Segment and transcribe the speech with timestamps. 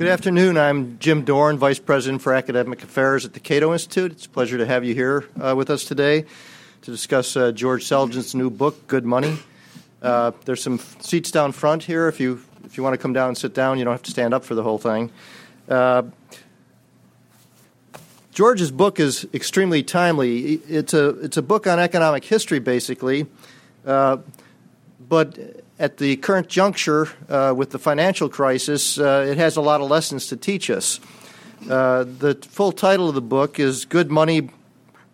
[0.00, 0.56] Good afternoon.
[0.56, 4.12] I'm Jim Dorn, Vice President for Academic Affairs at the Cato Institute.
[4.12, 6.24] It's a pleasure to have you here uh, with us today
[6.80, 9.36] to discuss uh, George Selgin's new book, Good Money.
[10.00, 12.08] Uh, there's some seats down front here.
[12.08, 14.10] If you if you want to come down and sit down, you don't have to
[14.10, 15.10] stand up for the whole thing.
[15.68, 16.04] Uh,
[18.32, 20.54] George's book is extremely timely.
[20.66, 23.26] It's a it's a book on economic history, basically,
[23.84, 24.16] uh,
[25.06, 25.38] but
[25.80, 29.88] at the current juncture uh, with the financial crisis, uh, it has a lot of
[29.88, 31.00] lessons to teach us.
[31.68, 34.50] Uh, the full title of the book is Good Money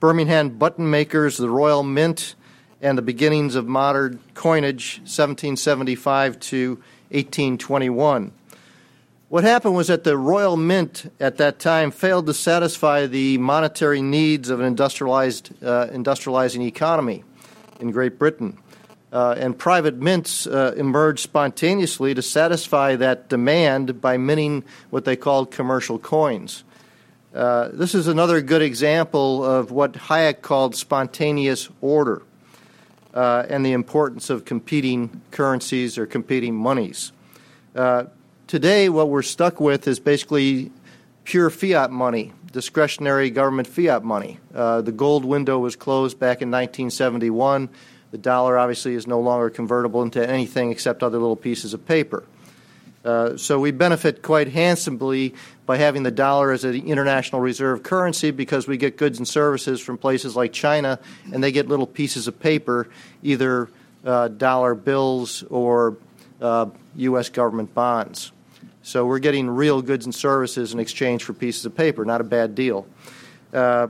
[0.00, 2.34] Birmingham Button Makers, the Royal Mint,
[2.82, 6.70] and the Beginnings of Modern Coinage, 1775 to
[7.10, 8.32] 1821.
[9.28, 14.02] What happened was that the Royal Mint at that time failed to satisfy the monetary
[14.02, 17.22] needs of an industrialized, uh, industrializing economy
[17.78, 18.58] in Great Britain
[19.16, 25.16] uh, and private mints uh, emerged spontaneously to satisfy that demand by minting what they
[25.16, 26.64] called commercial coins.
[27.34, 32.20] Uh, this is another good example of what Hayek called spontaneous order
[33.14, 37.10] uh, and the importance of competing currencies or competing monies.
[37.74, 38.04] Uh,
[38.46, 40.70] today, what we're stuck with is basically
[41.24, 44.38] pure fiat money, discretionary government fiat money.
[44.54, 47.70] Uh, the gold window was closed back in 1971
[48.16, 52.24] the dollar obviously is no longer convertible into anything except other little pieces of paper.
[53.04, 55.34] Uh, so we benefit quite handsomely
[55.66, 59.82] by having the dollar as an international reserve currency because we get goods and services
[59.82, 60.98] from places like China
[61.30, 62.88] and they get little pieces of paper,
[63.22, 63.68] either
[64.06, 65.98] uh, dollar bills or
[66.40, 66.66] uh,
[66.96, 67.28] U.S.
[67.28, 68.32] government bonds.
[68.82, 72.02] So we're getting real goods and services in exchange for pieces of paper.
[72.06, 72.86] Not a bad deal.
[73.52, 73.88] Uh,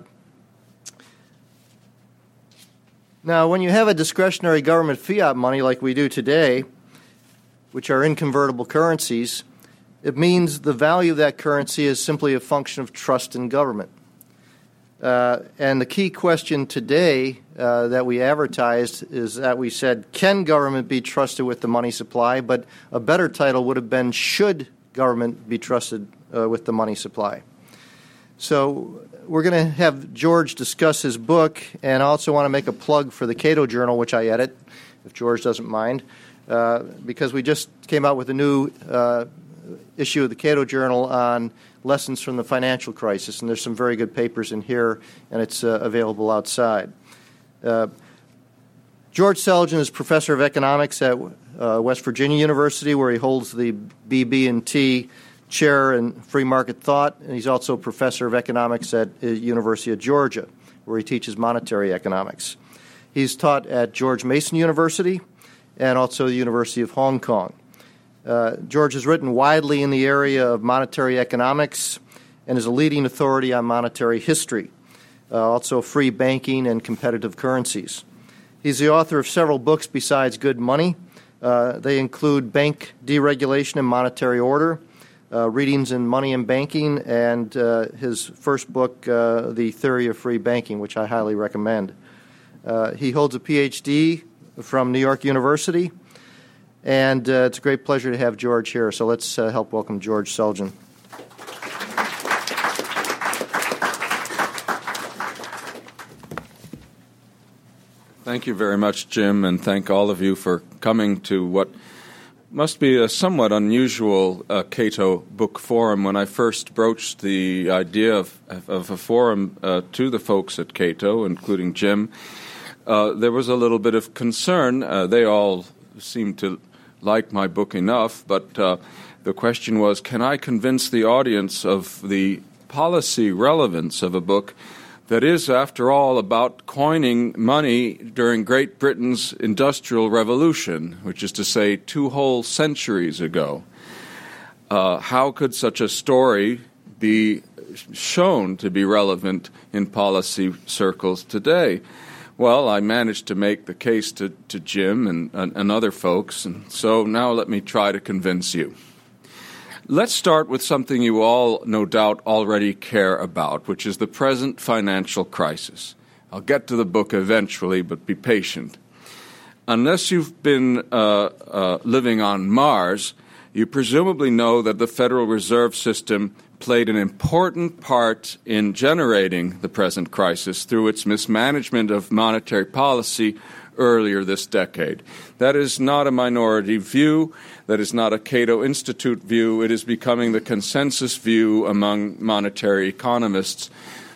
[3.27, 6.63] Now, when you have a discretionary government fiat money like we do today,
[7.73, 9.43] which are inconvertible currencies,
[10.05, 13.91] it means the value of that currency is simply a function of trust in government.
[15.03, 20.45] Uh, and the key question today uh, that we advertised is that we said, can
[20.45, 22.41] government be trusted with the money supply?
[22.41, 26.95] But a better title would have been, should government be trusted uh, with the money
[26.95, 27.43] supply?
[28.39, 32.69] So we're going to have George discuss his book, and I also want to make
[32.69, 34.57] a plug for the Cato Journal, which I edit,
[35.05, 36.03] if George doesn't mind,
[36.49, 39.25] uh, because we just came out with a new uh,
[39.97, 41.51] issue of the Cato Journal on
[41.83, 45.01] lessons from the financial crisis, and there's some very good papers in here,
[45.31, 46.93] and it's uh, available outside.
[47.65, 47.89] Uh,
[49.11, 51.19] George Selgin is professor of economics at
[51.59, 53.75] uh, West Virginia University, where he holds the
[54.09, 55.09] BB&T
[55.49, 59.99] chair in free market thought, and he's also professor of economics at the University of
[59.99, 60.49] Georgia,
[60.85, 62.57] where he teaches monetary economics.
[63.13, 65.21] He's taught at George Mason University
[65.79, 67.53] and also the University of Hong Kong.
[68.27, 72.01] Uh, George has written widely in the area of monetary economics
[72.47, 74.71] and is a leading authority on monetary history,
[75.31, 78.05] uh, also free banking and competitive currencies.
[78.63, 80.97] He's the author of several books besides Good Money.
[81.41, 84.81] Uh, they include Bank Deregulation and Monetary Order,
[85.33, 90.17] uh, readings in money and banking, and uh, his first book, uh, The Theory of
[90.17, 91.95] Free Banking, which I highly recommend.
[92.65, 94.23] Uh, he holds a PhD
[94.61, 95.91] from New York University,
[96.85, 98.93] and it's a great pleasure to have George here.
[98.93, 100.73] So let's help welcome George Selgin.
[108.27, 111.71] Thank you very much, Jim, and thank all of you for coming to what
[112.57, 116.05] must be a somewhat unusual uh, Cato book forum.
[116.05, 120.73] When I first broached the idea of, of a forum uh, to the folks at
[120.73, 122.09] Cato, including Jim,
[122.87, 124.83] uh, there was a little bit of concern.
[124.83, 125.67] Uh, they all
[125.99, 126.59] seemed to
[127.03, 128.79] like my book enough, but uh,
[129.25, 134.55] the question was can I convince the audience of the policy relevance of a book
[135.09, 141.45] that is, after all, about coining money during Great Britain's Industrial Revolution, which is to
[141.45, 143.63] say, two whole centuries ago.
[144.71, 146.61] Uh, how could such a story
[146.99, 147.43] be
[147.93, 151.81] shown to be relevant in policy circles today?
[152.39, 156.45] Well, I managed to make the case to, to Jim and, and, and other folks,
[156.45, 158.75] and so now let me try to convince you.
[159.89, 164.61] Let's start with something you all, no doubt, already care about, which is the present
[164.61, 165.95] financial crisis.
[166.33, 168.79] I'll get to the book eventually, but be patient.
[169.69, 173.15] Unless you've been uh, uh, living on Mars,
[173.53, 179.69] you presumably know that the Federal Reserve System played an important part in generating the
[179.69, 183.37] present crisis through its mismanagement of monetary policy
[183.79, 185.03] earlier this decade.
[185.39, 187.35] That is not a minority view.
[187.67, 189.61] That is not a Cato Institute view.
[189.61, 193.71] It is becoming the consensus view among monetary economists,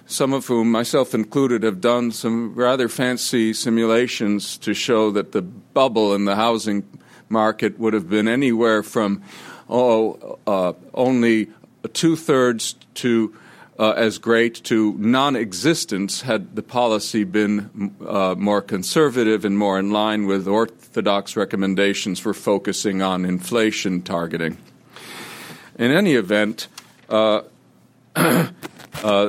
[0.06, 5.43] some of whom, myself included, have done some rather fancy simulations to show that the
[5.43, 6.85] bubble in the housing
[7.29, 9.20] market would have been anywhere from
[9.69, 11.49] oh, uh, only
[11.93, 13.35] two thirds to
[13.81, 19.79] uh, as great to non existence had the policy been uh, more conservative and more
[19.79, 24.59] in line with orthodox recommendations for focusing on inflation targeting.
[25.79, 26.69] In any event,
[27.09, 27.41] uh,
[28.17, 28.50] uh,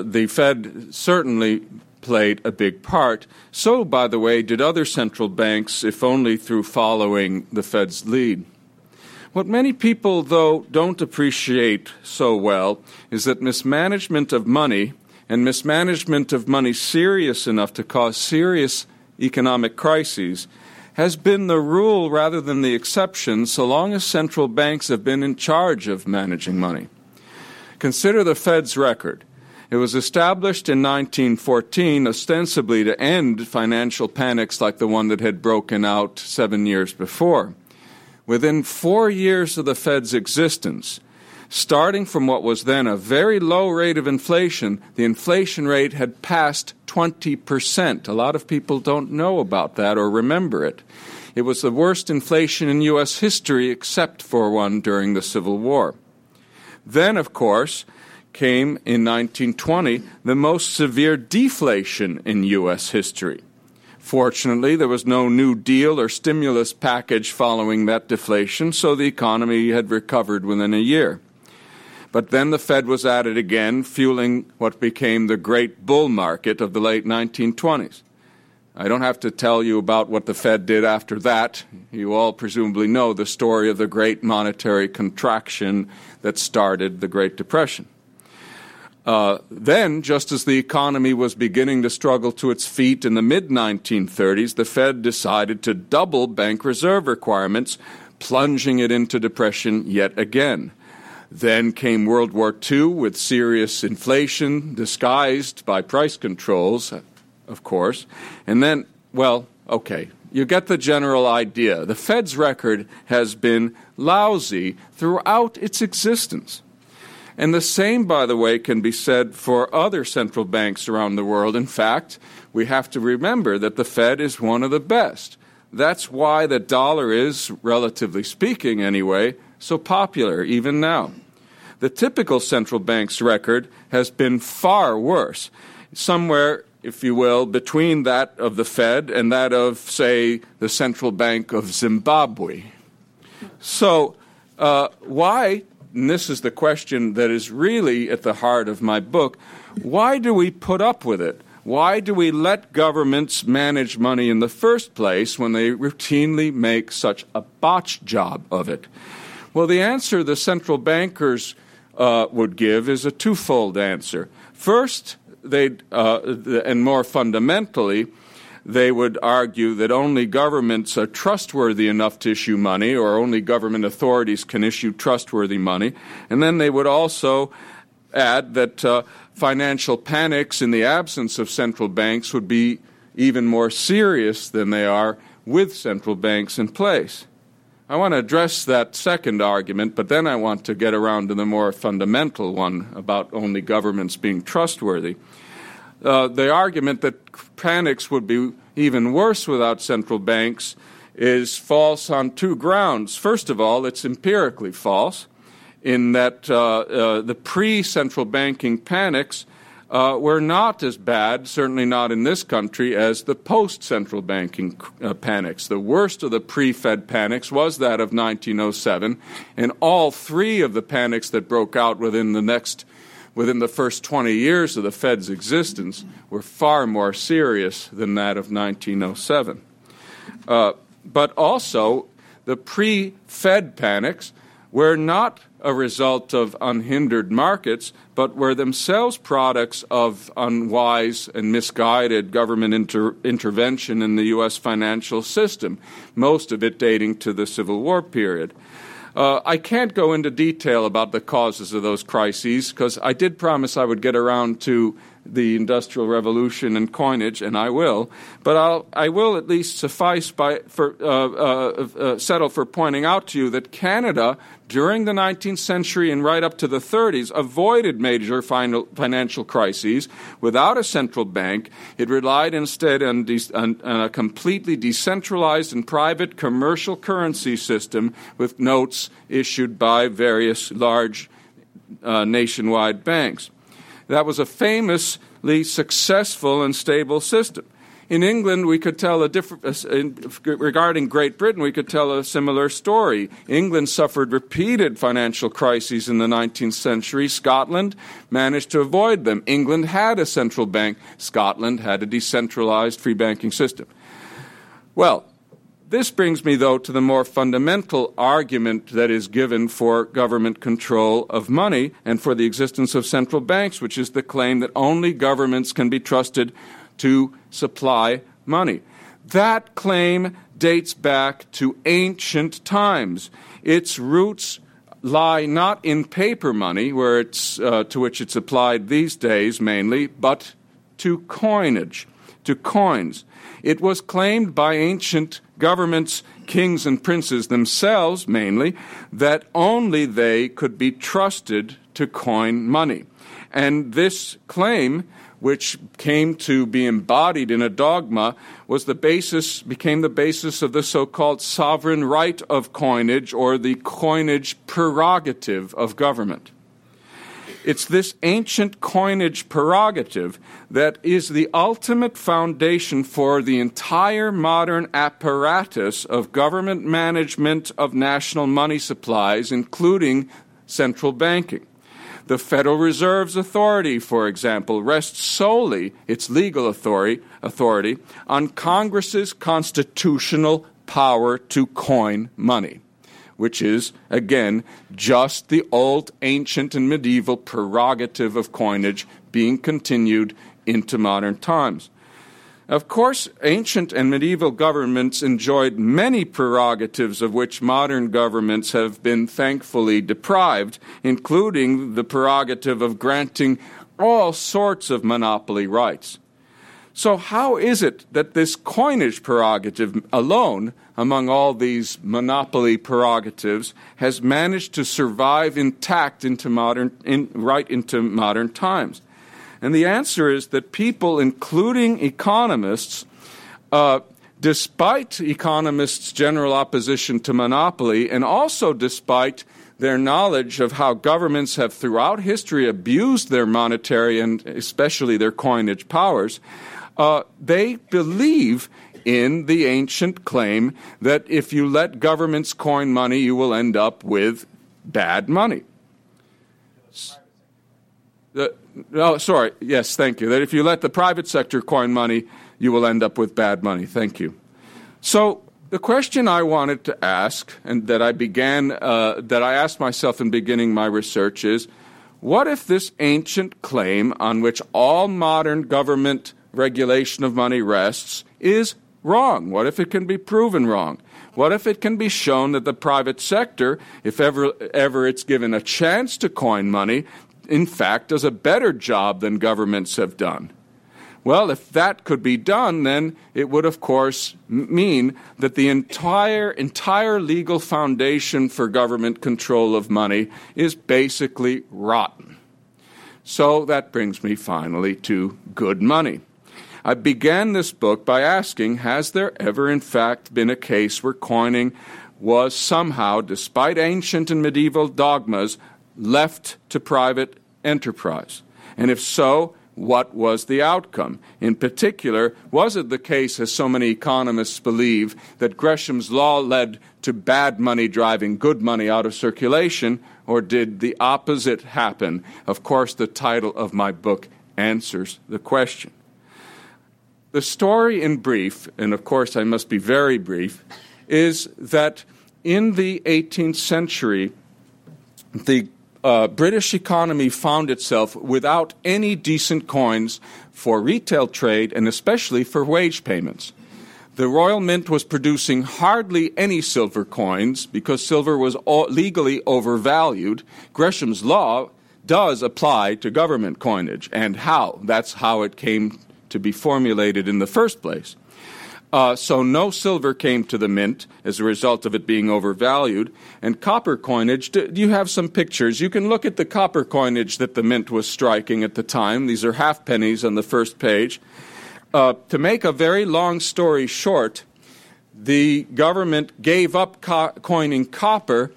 [0.03, 1.61] the Fed certainly
[2.01, 3.27] played a big part.
[3.53, 8.43] So, by the way, did other central banks, if only through following the Fed's lead.
[9.33, 14.91] What many people, though, don't appreciate so well is that mismanagement of money
[15.29, 18.85] and mismanagement of money serious enough to cause serious
[19.21, 20.49] economic crises
[20.95, 25.23] has been the rule rather than the exception so long as central banks have been
[25.23, 26.89] in charge of managing money.
[27.79, 29.23] Consider the Fed's record.
[29.69, 35.41] It was established in 1914 ostensibly to end financial panics like the one that had
[35.41, 37.53] broken out seven years before.
[38.25, 40.99] Within four years of the Fed's existence,
[41.49, 46.21] starting from what was then a very low rate of inflation, the inflation rate had
[46.21, 48.07] passed 20%.
[48.07, 50.81] A lot of people don't know about that or remember it.
[51.35, 53.19] It was the worst inflation in U.S.
[53.19, 55.95] history except for one during the Civil War.
[56.85, 57.85] Then, of course,
[58.33, 62.91] came in 1920 the most severe deflation in U.S.
[62.91, 63.43] history.
[64.01, 69.69] Fortunately, there was no New Deal or stimulus package following that deflation, so the economy
[69.69, 71.21] had recovered within a year.
[72.11, 76.59] But then the Fed was at it again, fueling what became the great bull market
[76.59, 78.01] of the late 1920s.
[78.75, 81.63] I don't have to tell you about what the Fed did after that.
[81.91, 85.89] You all presumably know the story of the great monetary contraction
[86.21, 87.87] that started the Great Depression.
[89.05, 93.21] Uh, then, just as the economy was beginning to struggle to its feet in the
[93.21, 97.79] mid 1930s, the Fed decided to double bank reserve requirements,
[98.19, 100.71] plunging it into depression yet again.
[101.31, 106.93] Then came World War II with serious inflation disguised by price controls,
[107.47, 108.05] of course.
[108.45, 111.85] And then, well, okay, you get the general idea.
[111.85, 116.61] The Fed's record has been lousy throughout its existence.
[117.41, 121.25] And the same, by the way, can be said for other central banks around the
[121.25, 121.55] world.
[121.55, 122.19] In fact,
[122.53, 125.37] we have to remember that the Fed is one of the best.
[125.73, 131.13] That's why the dollar is, relatively speaking anyway, so popular even now.
[131.79, 135.49] The typical central bank's record has been far worse,
[135.93, 141.11] somewhere, if you will, between that of the Fed and that of, say, the Central
[141.11, 142.65] Bank of Zimbabwe.
[143.59, 144.15] So,
[144.59, 148.99] uh, why and this is the question that is really at the heart of my
[148.99, 149.37] book
[149.81, 151.41] why do we put up with it?
[151.63, 156.91] Why do we let governments manage money in the first place when they routinely make
[156.91, 158.87] such a botched job of it?
[159.53, 161.55] Well, the answer the central bankers
[161.97, 164.27] uh, would give is a twofold answer.
[164.53, 166.19] First, they uh,
[166.65, 168.07] and more fundamentally,
[168.65, 173.85] they would argue that only governments are trustworthy enough to issue money, or only government
[173.85, 175.93] authorities can issue trustworthy money.
[176.29, 177.51] And then they would also
[178.13, 182.79] add that uh, financial panics in the absence of central banks would be
[183.15, 187.25] even more serious than they are with central banks in place.
[187.89, 191.35] I want to address that second argument, but then I want to get around to
[191.35, 195.17] the more fundamental one about only governments being trustworthy.
[196.03, 200.75] Uh, the argument that panics would be even worse without central banks
[201.15, 203.15] is false on two grounds.
[203.15, 205.27] First of all, it's empirically false
[205.81, 209.45] in that uh, uh, the pre central banking panics
[209.91, 214.79] uh, were not as bad, certainly not in this country, as the post central banking
[215.01, 215.67] uh, panics.
[215.67, 219.19] The worst of the pre Fed panics was that of 1907,
[219.57, 222.85] and all three of the panics that broke out within the next
[223.35, 228.37] within the first 20 years of the Fed's existence were far more serious than that
[228.37, 229.61] of 1907.
[230.47, 230.73] Uh,
[231.05, 232.07] but also,
[232.45, 234.33] the pre Fed panics
[234.71, 242.31] were not a result of unhindered markets, but were themselves products of unwise and misguided
[242.31, 244.57] government inter- intervention in the U.S.
[244.57, 245.77] financial system,
[246.15, 248.53] most of it dating to the Civil War period.
[249.15, 253.37] Uh, I can't go into detail about the causes of those crises because I did
[253.37, 258.09] promise I would get around to the Industrial Revolution and coinage, and I will.
[258.43, 263.05] But I'll, I will at least suffice by for uh, uh, uh, settle for pointing
[263.05, 264.37] out to you that Canada
[264.67, 270.07] during the 19th century and right up to the 30s avoided major final, financial crises
[270.39, 271.69] without a central bank.
[271.97, 278.13] It relied instead on, de- on, on, a completely decentralized and private commercial currency system
[278.37, 281.29] with notes issued by various large
[282.01, 283.51] uh, nationwide banks.
[284.11, 287.65] That was a famously successful and stable system.
[288.09, 292.21] In England, we could tell a different, uh, regarding Great Britain, we could tell a
[292.25, 293.29] similar story.
[293.47, 297.29] England suffered repeated financial crises in the 19th century.
[297.29, 297.95] Scotland
[298.29, 299.43] managed to avoid them.
[299.45, 300.97] England had a central bank.
[301.17, 303.87] Scotland had a decentralized free banking system.
[304.93, 305.23] Well,
[305.91, 311.25] this brings me, though, to the more fundamental argument that is given for government control
[311.29, 315.13] of money and for the existence of central banks, which is the claim that only
[315.13, 316.53] governments can be trusted
[316.97, 318.81] to supply money.
[319.25, 323.29] That claim dates back to ancient times.
[323.61, 324.59] Its roots
[325.01, 330.07] lie not in paper money, where it's, uh, to which it's applied these days mainly,
[330.07, 330.53] but
[330.99, 332.07] to coinage,
[332.45, 333.25] to coins.
[333.63, 338.75] It was claimed by ancient governments, kings, and princes themselves mainly,
[339.11, 343.05] that only they could be trusted to coin money.
[343.51, 345.07] And this claim
[345.41, 348.35] which came to be embodied in a dogma,
[348.67, 353.57] was the basis, became the basis of the so called sovereign right of coinage or
[353.57, 356.51] the coinage prerogative of government.
[357.63, 360.39] It's this ancient coinage prerogative
[360.71, 368.47] that is the ultimate foundation for the entire modern apparatus of government management of national
[368.47, 370.29] money supplies, including
[370.65, 371.67] central banking.
[372.27, 380.65] The Federal Reserve's authority, for example, rests solely, its legal authority, authority on Congress's constitutional
[380.85, 382.80] power to coin money,
[383.41, 384.63] which is, again,
[384.95, 390.35] just the old, ancient, and medieval prerogative of coinage being continued
[390.67, 391.89] into modern times.
[392.69, 399.25] Of course, ancient and medieval governments enjoyed many prerogatives of which modern governments have been
[399.25, 403.57] thankfully deprived, including the prerogative of granting
[403.97, 406.19] all sorts of monopoly rights.
[406.93, 414.21] So, how is it that this coinage prerogative alone, among all these monopoly prerogatives, has
[414.21, 419.01] managed to survive intact into modern, in, right into modern times?
[419.61, 423.05] And the answer is that people, including economists,
[423.71, 423.99] uh,
[424.39, 429.43] despite economists' general opposition to monopoly, and also despite
[429.77, 435.87] their knowledge of how governments have throughout history abused their monetary and especially their coinage
[435.89, 436.39] powers,
[437.01, 438.69] uh, they believe
[439.05, 444.03] in the ancient claim that if you let governments coin money, you will end up
[444.03, 444.45] with
[444.85, 445.63] bad money.
[448.33, 448.53] The,
[448.93, 449.51] oh, sorry.
[449.59, 450.29] Yes, thank you.
[450.29, 452.25] That if you let the private sector coin money,
[452.59, 453.87] you will end up with bad money.
[453.87, 454.39] Thank you.
[455.01, 455.41] So
[455.71, 460.21] the question I wanted to ask, and that I began, uh, that I asked myself
[460.21, 461.67] in beginning my research, is:
[462.19, 468.75] What if this ancient claim, on which all modern government regulation of money rests, is
[469.03, 469.49] wrong?
[469.49, 470.99] What if it can be proven wrong?
[471.33, 475.53] What if it can be shown that the private sector, if ever, ever it's given
[475.53, 477.05] a chance to coin money,
[477.47, 480.51] in fact, does a better job than governments have done.
[481.23, 486.49] Well, if that could be done, then it would, of course, mean that the entire,
[486.51, 492.37] entire legal foundation for government control of money is basically rotten.
[493.23, 496.21] So that brings me finally to good money.
[496.83, 501.13] I began this book by asking Has there ever, in fact, been a case where
[501.13, 501.73] coining
[502.19, 505.57] was somehow, despite ancient and medieval dogmas,
[505.95, 508.41] left to private enterprise?
[508.77, 511.19] And if so, what was the outcome?
[511.39, 516.79] In particular, was it the case, as so many economists believe, that Gresham's law led
[517.03, 522.23] to bad money driving good money out of circulation, or did the opposite happen?
[522.47, 525.91] Of course, the title of my book answers the question.
[527.31, 530.65] The story, in brief, and of course I must be very brief,
[531.07, 532.03] is that
[532.43, 534.33] in the 18th century,
[535.33, 535.69] the
[536.03, 540.19] uh, British economy found itself without any decent coins
[540.51, 543.53] for retail trade and especially for wage payments.
[544.15, 548.57] The Royal Mint was producing hardly any silver coins because silver was
[548.89, 550.43] legally overvalued.
[550.73, 551.69] Gresham's law
[552.05, 554.79] does apply to government coinage and how.
[554.83, 555.97] That's how it came
[556.31, 558.15] to be formulated in the first place.
[558.93, 563.13] Uh, so no silver came to the mint as a result of it being overvalued.
[563.41, 565.79] And copper coinage, do you have some pictures?
[565.79, 569.27] You can look at the copper coinage that the mint was striking at the time.
[569.27, 571.21] These are half pennies on the first page.
[571.93, 574.43] Uh, to make a very long story short,
[575.13, 578.51] the government gave up co- coining copper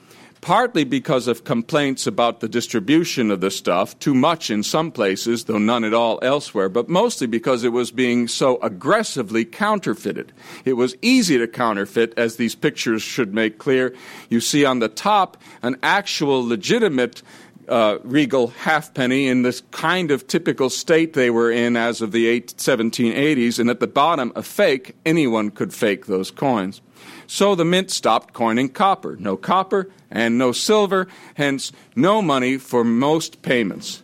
[0.44, 5.44] partly because of complaints about the distribution of the stuff, too much in some places,
[5.44, 10.30] though none at all elsewhere, but mostly because it was being so aggressively counterfeited.
[10.66, 13.94] It was easy to counterfeit, as these pictures should make clear.
[14.28, 17.22] You see on the top an actual legitimate
[17.66, 22.42] uh, regal halfpenny in this kind of typical state they were in as of the
[22.42, 24.94] 1780s, and at the bottom, a fake.
[25.06, 26.82] Anyone could fake those coins.
[27.26, 29.16] So the mint stopped coining copper.
[29.16, 34.02] No copper and no silver, hence, no money for most payments.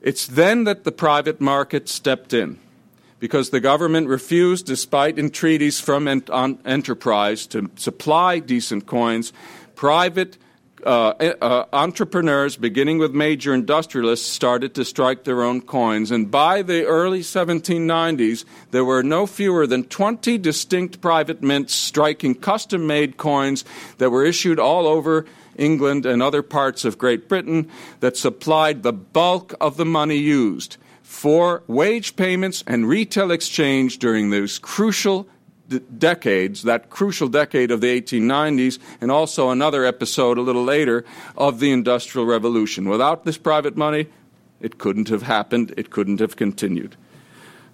[0.00, 2.58] It's then that the private market stepped in
[3.18, 6.28] because the government refused, despite entreaties from ent-
[6.66, 9.32] enterprise, to supply decent coins.
[9.74, 10.36] Private
[10.84, 16.10] uh, uh, entrepreneurs, beginning with major industrialists, started to strike their own coins.
[16.10, 22.34] And by the early 1790s, there were no fewer than 20 distinct private mints striking
[22.34, 23.64] custom made coins
[23.98, 25.26] that were issued all over
[25.56, 30.76] England and other parts of Great Britain that supplied the bulk of the money used
[31.02, 35.28] for wage payments and retail exchange during those crucial
[35.98, 41.04] decades, that crucial decade of the 1890s, and also another episode a little later
[41.36, 42.88] of the Industrial Revolution.
[42.88, 44.06] Without this private money,
[44.60, 46.96] it couldn't have happened, it couldn't have continued.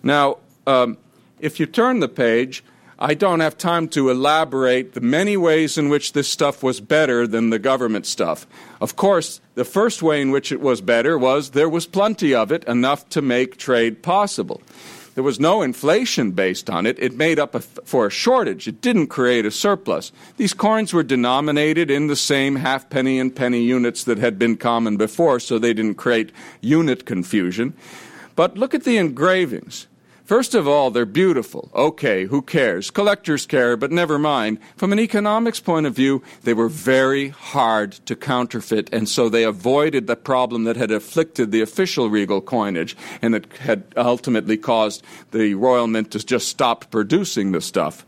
[0.02, 0.98] Now, um,
[1.38, 2.64] if you turn the page,
[3.02, 7.26] I don't have time to elaborate the many ways in which this stuff was better
[7.26, 8.46] than the government stuff.
[8.78, 12.52] Of course, the first way in which it was better was there was plenty of
[12.52, 14.60] it, enough to make trade possible.
[15.20, 16.98] There was no inflation based on it.
[16.98, 18.66] It made up a, for a shortage.
[18.66, 20.12] It didn't create a surplus.
[20.38, 24.96] These coins were denominated in the same halfpenny and penny units that had been common
[24.96, 27.74] before, so they didn't create unit confusion.
[28.34, 29.88] But look at the engravings.
[30.30, 31.72] First of all, they're beautiful.
[31.74, 32.92] Okay, who cares?
[32.92, 34.58] Collectors care, but never mind.
[34.76, 39.42] From an economics point of view, they were very hard to counterfeit, and so they
[39.42, 45.02] avoided the problem that had afflicted the official regal coinage and that had ultimately caused
[45.32, 48.06] the Royal Mint to just stop producing the stuff.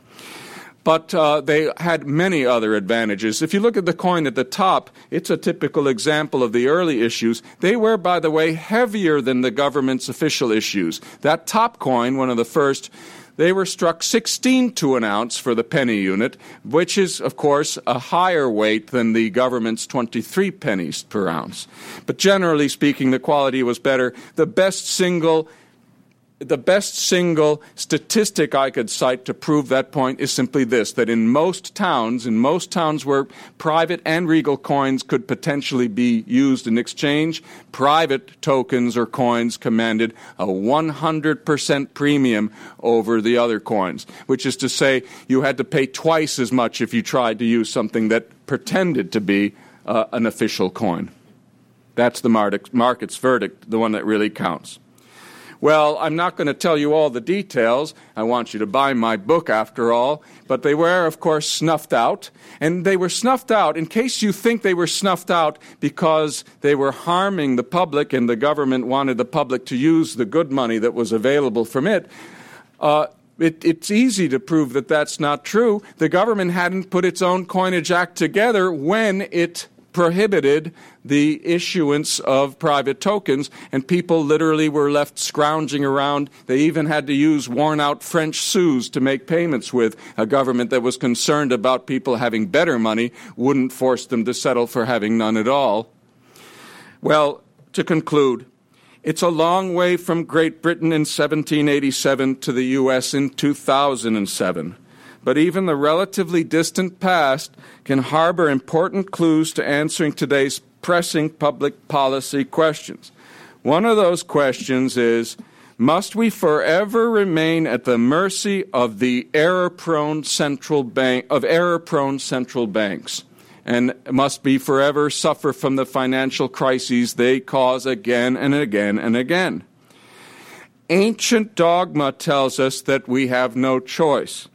[0.84, 3.40] But uh, they had many other advantages.
[3.40, 6.66] If you look at the coin at the top, it's a typical example of the
[6.68, 7.42] early issues.
[7.60, 11.00] They were, by the way, heavier than the government's official issues.
[11.20, 12.90] That top coin, one of the first,
[13.36, 17.78] they were struck 16 to an ounce for the penny unit, which is, of course,
[17.86, 21.66] a higher weight than the government's 23 pennies per ounce.
[22.06, 24.12] But generally speaking, the quality was better.
[24.34, 25.48] The best single
[26.44, 31.08] the best single statistic I could cite to prove that point is simply this that
[31.08, 33.26] in most towns, in most towns where
[33.58, 40.14] private and regal coins could potentially be used in exchange, private tokens or coins commanded
[40.38, 45.86] a 100% premium over the other coins, which is to say, you had to pay
[45.86, 49.54] twice as much if you tried to use something that pretended to be
[49.86, 51.10] uh, an official coin.
[51.94, 54.78] That's the market's verdict, the one that really counts.
[55.62, 57.94] Well, I'm not going to tell you all the details.
[58.16, 60.24] I want you to buy my book after all.
[60.48, 62.30] But they were, of course, snuffed out.
[62.60, 66.74] And they were snuffed out, in case you think they were snuffed out because they
[66.74, 70.78] were harming the public and the government wanted the public to use the good money
[70.78, 72.10] that was available from it.
[72.80, 73.06] Uh,
[73.38, 75.80] it, it's easy to prove that that's not true.
[75.98, 80.72] The government hadn't put its own coinage act together when it prohibited
[81.04, 86.30] the issuance of private tokens, and people literally were left scrounging around.
[86.46, 89.96] They even had to use worn out French sous to make payments with.
[90.16, 94.66] A government that was concerned about people having better money wouldn't force them to settle
[94.66, 95.90] for having none at all.
[97.00, 98.46] Well, to conclude,
[99.02, 103.14] it's a long way from Great Britain in 1787 to the U.S.
[103.14, 104.76] in 2007
[105.24, 107.54] but even the relatively distant past
[107.84, 113.12] can harbor important clues to answering today's pressing public policy questions.
[113.62, 115.36] One of those questions is
[115.78, 121.26] must we forever remain at the mercy of the error-prone central bank
[122.20, 123.24] central banks
[123.64, 129.16] and must be forever suffer from the financial crises they cause again and again and
[129.16, 129.64] again?
[130.90, 134.48] Ancient dogma tells us that we have no choice.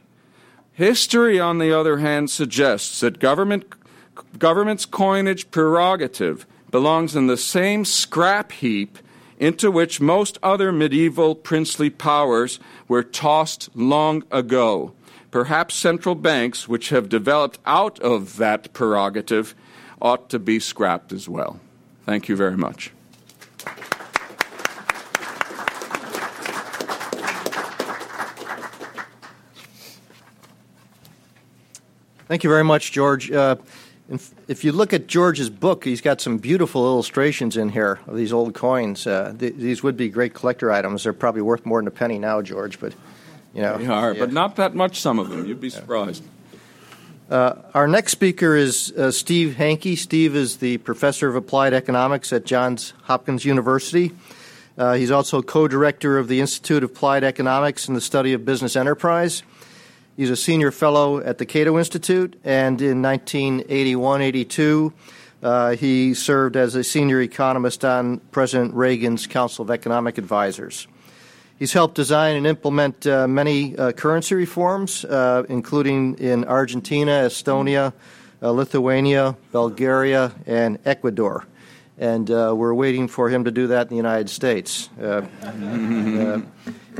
[0.78, 3.64] History, on the other hand, suggests that government,
[4.38, 8.96] government's coinage prerogative belongs in the same scrap heap
[9.40, 14.92] into which most other medieval princely powers were tossed long ago.
[15.32, 19.56] Perhaps central banks, which have developed out of that prerogative,
[20.00, 21.58] ought to be scrapped as well.
[22.06, 22.92] Thank you very much.
[32.28, 33.30] Thank you very much, George.
[33.30, 33.56] Uh,
[34.48, 38.34] if you look at George's book, he's got some beautiful illustrations in here of these
[38.34, 39.06] old coins.
[39.06, 41.04] Uh, th- these would be great collector items.
[41.04, 42.92] They're probably worth more than a penny now, George, but
[43.54, 43.78] you know.
[43.78, 44.20] They are, yeah.
[44.20, 45.00] but not that much.
[45.00, 46.22] Some of them, you'd be surprised.
[47.30, 49.96] Uh, our next speaker is uh, Steve Hanke.
[49.96, 54.12] Steve is the professor of applied economics at Johns Hopkins University.
[54.76, 58.76] Uh, he's also co-director of the Institute of Applied Economics and the Study of Business
[58.76, 59.42] Enterprise.
[60.18, 64.92] He's a senior fellow at the Cato Institute, and in 1981 82,
[65.44, 70.88] uh, he served as a senior economist on President Reagan's Council of Economic Advisors.
[71.56, 77.92] He's helped design and implement uh, many uh, currency reforms, uh, including in Argentina, Estonia,
[78.42, 81.46] uh, Lithuania, Bulgaria, and Ecuador
[81.98, 84.88] and uh, we're waiting for him to do that in the United States.
[85.00, 86.40] Uh, uh,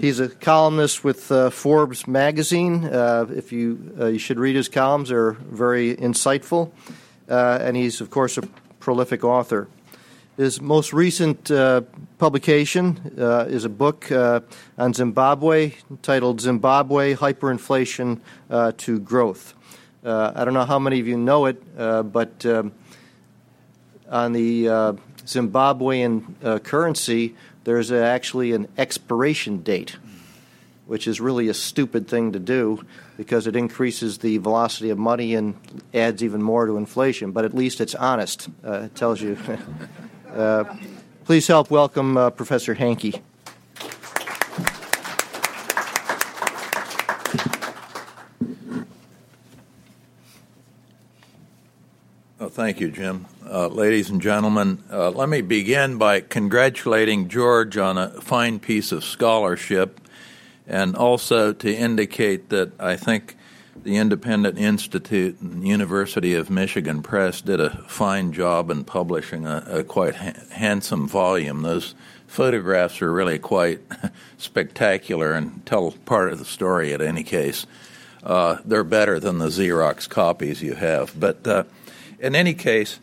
[0.01, 2.85] he's a columnist with uh, Forbes magazine.
[2.85, 6.73] Uh, if you uh, you should read his columns; they're very insightful,
[7.29, 8.43] and he's of course a
[8.81, 9.69] prolific author.
[10.37, 11.51] His most recent
[12.19, 13.13] publication
[13.49, 18.21] is a book on Zimbabwe titled "Zimbabwe Hyperinflation
[18.77, 19.55] to Growth."
[20.05, 22.73] I don't know how many of you know it, but um,
[24.11, 24.93] on the uh,
[25.25, 29.97] Zimbabwean uh, currency, there's a, actually an expiration date,
[30.87, 32.85] which is really a stupid thing to do
[33.17, 35.55] because it increases the velocity of money and
[35.93, 37.33] adds even more to inflation.
[37.33, 38.49] But at least it's honest.
[38.65, 39.37] Uh, it tells you.
[40.29, 40.63] Uh,
[41.25, 43.23] please help welcome uh, Professor Hanke.
[52.39, 53.25] Oh, thank you, Jim.
[53.51, 58.93] Uh, ladies and gentlemen, uh, let me begin by congratulating George on a fine piece
[58.93, 59.99] of scholarship
[60.67, 63.37] and also to indicate that I think
[63.83, 69.65] the Independent Institute and University of Michigan Press did a fine job in publishing a,
[69.67, 71.63] a quite ha- handsome volume.
[71.63, 71.95] Those
[72.27, 73.81] photographs are really quite
[74.37, 77.65] spectacular and tell part of the story at any case.
[78.23, 81.19] Uh, they're better than the Xerox copies you have.
[81.19, 81.65] But uh,
[82.21, 83.01] in any case,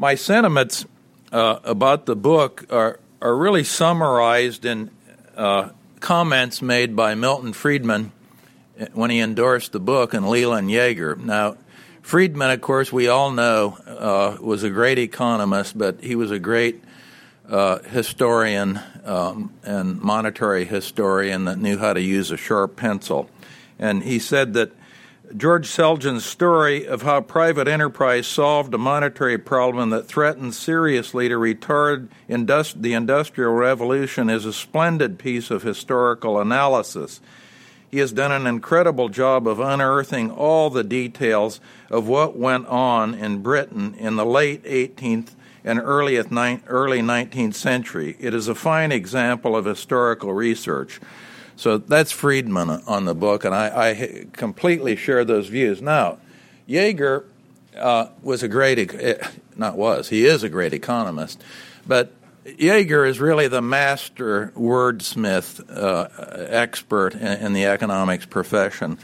[0.00, 0.86] my sentiments
[1.30, 4.90] uh, about the book are, are really summarized in
[5.36, 5.68] uh,
[6.00, 8.10] comments made by Milton Friedman
[8.94, 11.18] when he endorsed the book and Leland Yeager.
[11.18, 11.58] Now,
[12.00, 16.38] Friedman, of course, we all know, uh, was a great economist, but he was a
[16.38, 16.82] great
[17.46, 23.28] uh, historian um, and monetary historian that knew how to use a sharp pencil.
[23.78, 24.72] And he said that
[25.36, 31.36] George Selgin's story of how private enterprise solved a monetary problem that threatened seriously to
[31.36, 37.20] retard the Industrial Revolution is a splendid piece of historical analysis.
[37.92, 43.14] He has done an incredible job of unearthing all the details of what went on
[43.14, 45.30] in Britain in the late 18th
[45.62, 48.16] and early 19th century.
[48.18, 51.00] It is a fine example of historical research.
[51.60, 55.82] So that's Friedman on the book, and I, I completely share those views.
[55.82, 56.16] Now,
[56.66, 57.24] Yeager
[57.76, 61.44] uh, was a great, eh, not was, he is a great economist,
[61.86, 62.14] but
[62.46, 66.08] Yeager is really the master wordsmith uh,
[66.48, 68.98] expert in, in, the economics profession.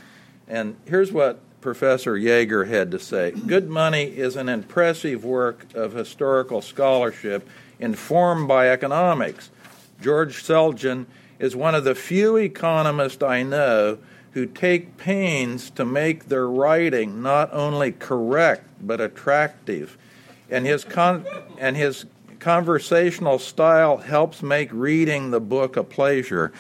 [0.48, 5.92] And here's what Professor Yeager had to say Good Money is an impressive work of
[5.92, 7.46] historical scholarship
[7.78, 9.50] informed by economics.
[10.00, 11.04] George Selgin
[11.38, 13.98] is one of the few economists I know
[14.32, 19.96] who take pains to make their writing not only correct but attractive.
[20.50, 21.26] And his, con-
[21.58, 22.06] and his
[22.38, 26.52] conversational style helps make reading the book a pleasure.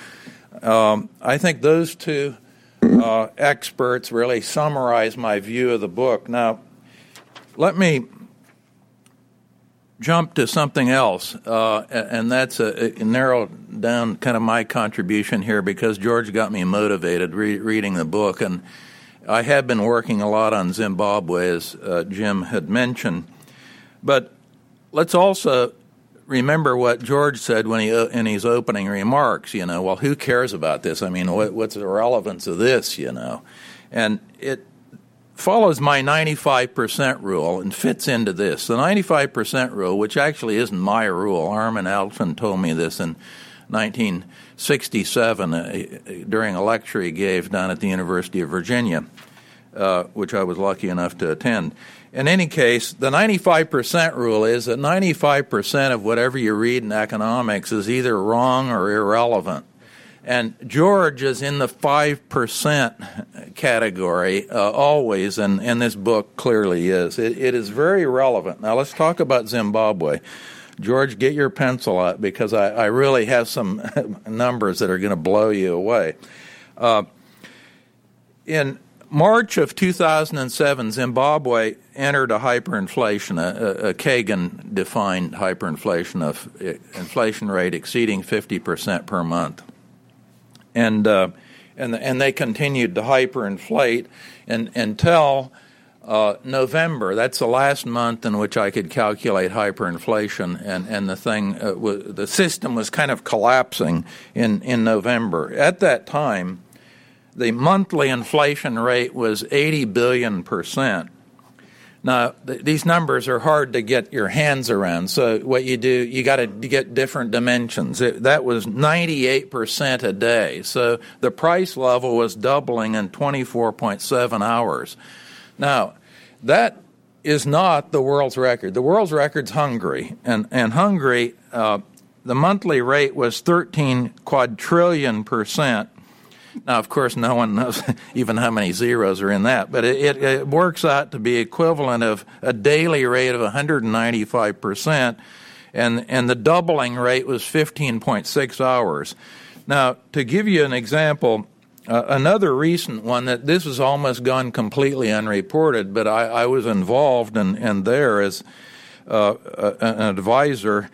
[0.62, 2.36] Um, I think those two
[2.82, 6.28] uh, experts really summarize my view of the book.
[6.28, 6.60] Now,
[7.56, 8.06] let me
[10.00, 15.42] jump to something else, uh, and that's a, a narrow down kind of my contribution
[15.42, 18.62] here because George got me motivated re- reading the book, and
[19.28, 23.24] I have been working a lot on Zimbabwe, as uh, Jim had mentioned.
[24.02, 24.32] But
[24.92, 25.72] let's also
[26.26, 29.54] remember what George said when he uh, in his opening remarks.
[29.54, 31.02] You know, well, who cares about this?
[31.02, 32.98] I mean, what, what's the relevance of this?
[32.98, 33.42] You know,
[33.90, 34.66] and it
[35.36, 38.66] follows my 95% rule and fits into this.
[38.66, 43.16] The 95% rule, which actually isn't my rule, Armen Alchian told me this in
[43.68, 45.86] 1967 uh,
[46.28, 49.04] during a lecture he gave down at the University of Virginia,
[49.74, 51.74] uh, which I was lucky enough to attend.
[52.12, 57.72] In any case, the 95% rule is that 95% of whatever you read in economics
[57.72, 59.66] is either wrong or irrelevant.
[60.26, 67.16] And George is in the 5% category uh, always, and, and this book clearly is.
[67.16, 68.60] It, it is very relevant.
[68.60, 70.18] Now, let's talk about Zimbabwe.
[70.80, 73.80] George, get your pencil out because I, I really have some
[74.26, 76.16] numbers that are going to blow you away.
[76.76, 77.04] Uh,
[78.46, 86.70] in March of 2007, Zimbabwe entered a hyperinflation, a, a Cagan defined hyperinflation of uh,
[86.98, 89.62] inflation rate exceeding 50% per month.
[90.76, 91.30] And, uh,
[91.76, 94.06] and, and they continued to hyperinflate
[94.46, 95.50] and, until
[96.06, 97.14] uh, November.
[97.14, 101.74] That's the last month in which I could calculate hyperinflation, and, and the thing, uh,
[101.74, 105.52] the system was kind of collapsing in, in November.
[105.54, 106.62] At that time,
[107.34, 111.10] the monthly inflation rate was 80 billion percent.
[112.06, 115.10] Now, th- these numbers are hard to get your hands around.
[115.10, 118.00] So, what you do, you got to get different dimensions.
[118.00, 120.62] It, that was 98% a day.
[120.62, 124.96] So, the price level was doubling in 24.7 hours.
[125.58, 125.94] Now,
[126.44, 126.80] that
[127.24, 128.74] is not the world's record.
[128.74, 130.14] The world's record's Hungary.
[130.24, 131.80] And, and Hungary, uh,
[132.24, 135.90] the monthly rate was 13 quadrillion percent
[136.64, 137.82] now, of course, no one knows
[138.14, 141.36] even how many zeros are in that, but it, it, it works out to be
[141.36, 145.18] equivalent of a daily rate of 195 percent,
[145.74, 149.14] and and the doubling rate was 15.6 hours.
[149.66, 151.46] Now, to give you an example,
[151.88, 156.66] uh, another recent one that this has almost gone completely unreported, but I, I was
[156.66, 158.44] involved and in, in there as
[159.08, 159.34] uh,
[159.80, 160.90] an advisor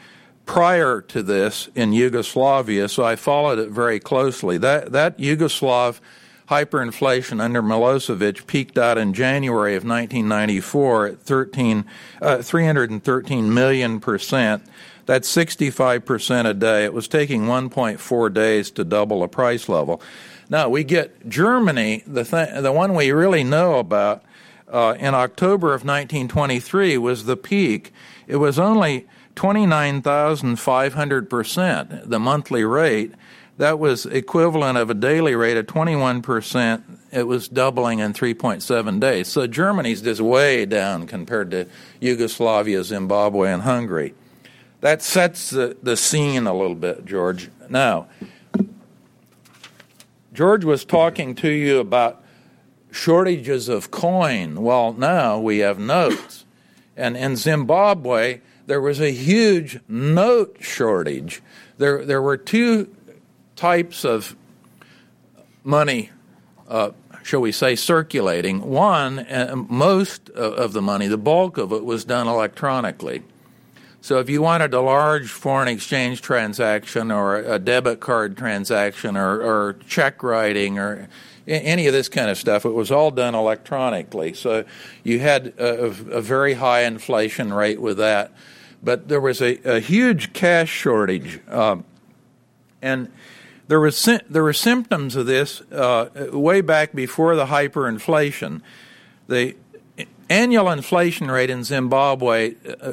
[0.46, 4.58] prior to this in Yugoslavia, so I followed it very closely.
[4.58, 6.00] That, that Yugoslav
[6.48, 11.84] hyperinflation under Milosevic peaked out in January of 1994 at 13,
[12.20, 14.62] uh, 313 million percent.
[15.06, 16.84] That's 65 percent a day.
[16.84, 20.02] It was taking 1.4 days to double a price level.
[20.50, 24.22] Now we get Germany, the th- the one we really know about,
[24.70, 27.92] uh, in October of 1923 was the peak.
[28.26, 33.12] It was only 29,500%, the monthly rate.
[33.58, 36.82] That was equivalent of a daily rate of 21%.
[37.12, 39.28] It was doubling in 3.7 days.
[39.28, 41.66] So Germany's just way down compared to
[42.00, 44.14] Yugoslavia, Zimbabwe, and Hungary.
[44.80, 47.50] That sets the, the scene a little bit, George.
[47.68, 48.08] Now,
[50.32, 52.24] George was talking to you about
[52.90, 54.62] shortages of coin.
[54.62, 56.46] Well, now we have notes.
[56.96, 61.42] And in Zimbabwe, there was a huge note shortage.
[61.78, 62.94] There, there were two
[63.56, 64.36] types of
[65.64, 66.10] money,
[66.68, 66.90] uh,
[67.22, 68.62] shall we say, circulating.
[68.62, 73.22] One, uh, most of the money, the bulk of it, was done electronically.
[74.00, 79.40] So if you wanted a large foreign exchange transaction or a debit card transaction or,
[79.40, 81.08] or check writing or
[81.46, 82.64] any of this kind of stuff.
[82.64, 84.34] It was all done electronically.
[84.34, 84.64] So
[85.02, 88.32] you had a, a very high inflation rate with that.
[88.82, 91.40] But there was a, a huge cash shortage.
[91.48, 91.84] Um,
[92.80, 93.12] and
[93.68, 98.60] there, was, there were symptoms of this uh, way back before the hyperinflation.
[99.28, 99.54] The
[100.28, 102.92] annual inflation rate in Zimbabwe uh,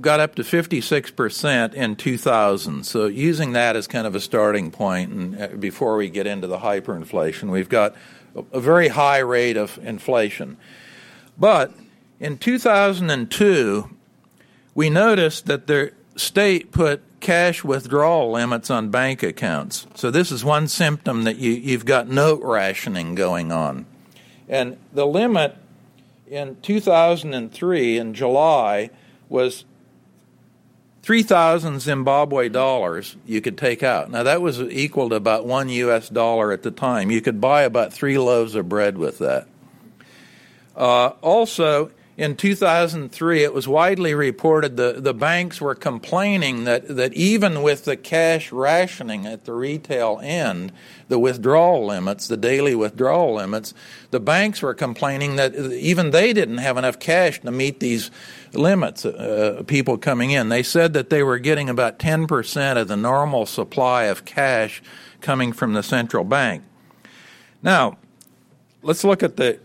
[0.00, 2.84] got up to 56% in 2000.
[2.84, 6.46] So, using that as kind of a starting point, and uh, before we get into
[6.46, 7.94] the hyperinflation, we've got
[8.52, 10.56] a very high rate of inflation.
[11.38, 11.72] But
[12.18, 13.90] in 2002,
[14.74, 19.86] we noticed that the state put cash withdrawal limits on bank accounts.
[19.94, 23.86] So, this is one symptom that you, you've got note rationing going on.
[24.48, 25.56] And the limit
[26.26, 28.90] in 2003 in July
[29.28, 29.64] was
[31.02, 34.10] 3,000 Zimbabwe dollars you could take out.
[34.10, 36.08] Now, that was equal to about one U.S.
[36.08, 37.10] dollar at the time.
[37.10, 39.48] You could buy about three loaves of bread with that.
[40.76, 47.14] Uh, also, in 2003, it was widely reported the, the banks were complaining that, that
[47.14, 50.72] even with the cash rationing at the retail end,
[51.08, 53.72] the withdrawal limits, the daily withdrawal limits,
[54.10, 58.10] the banks were complaining that even they didn't have enough cash to meet these
[58.52, 60.50] limits, uh, people coming in.
[60.50, 64.82] They said that they were getting about 10% of the normal supply of cash
[65.22, 66.62] coming from the central bank.
[67.62, 67.96] Now,
[68.82, 69.58] let's look at the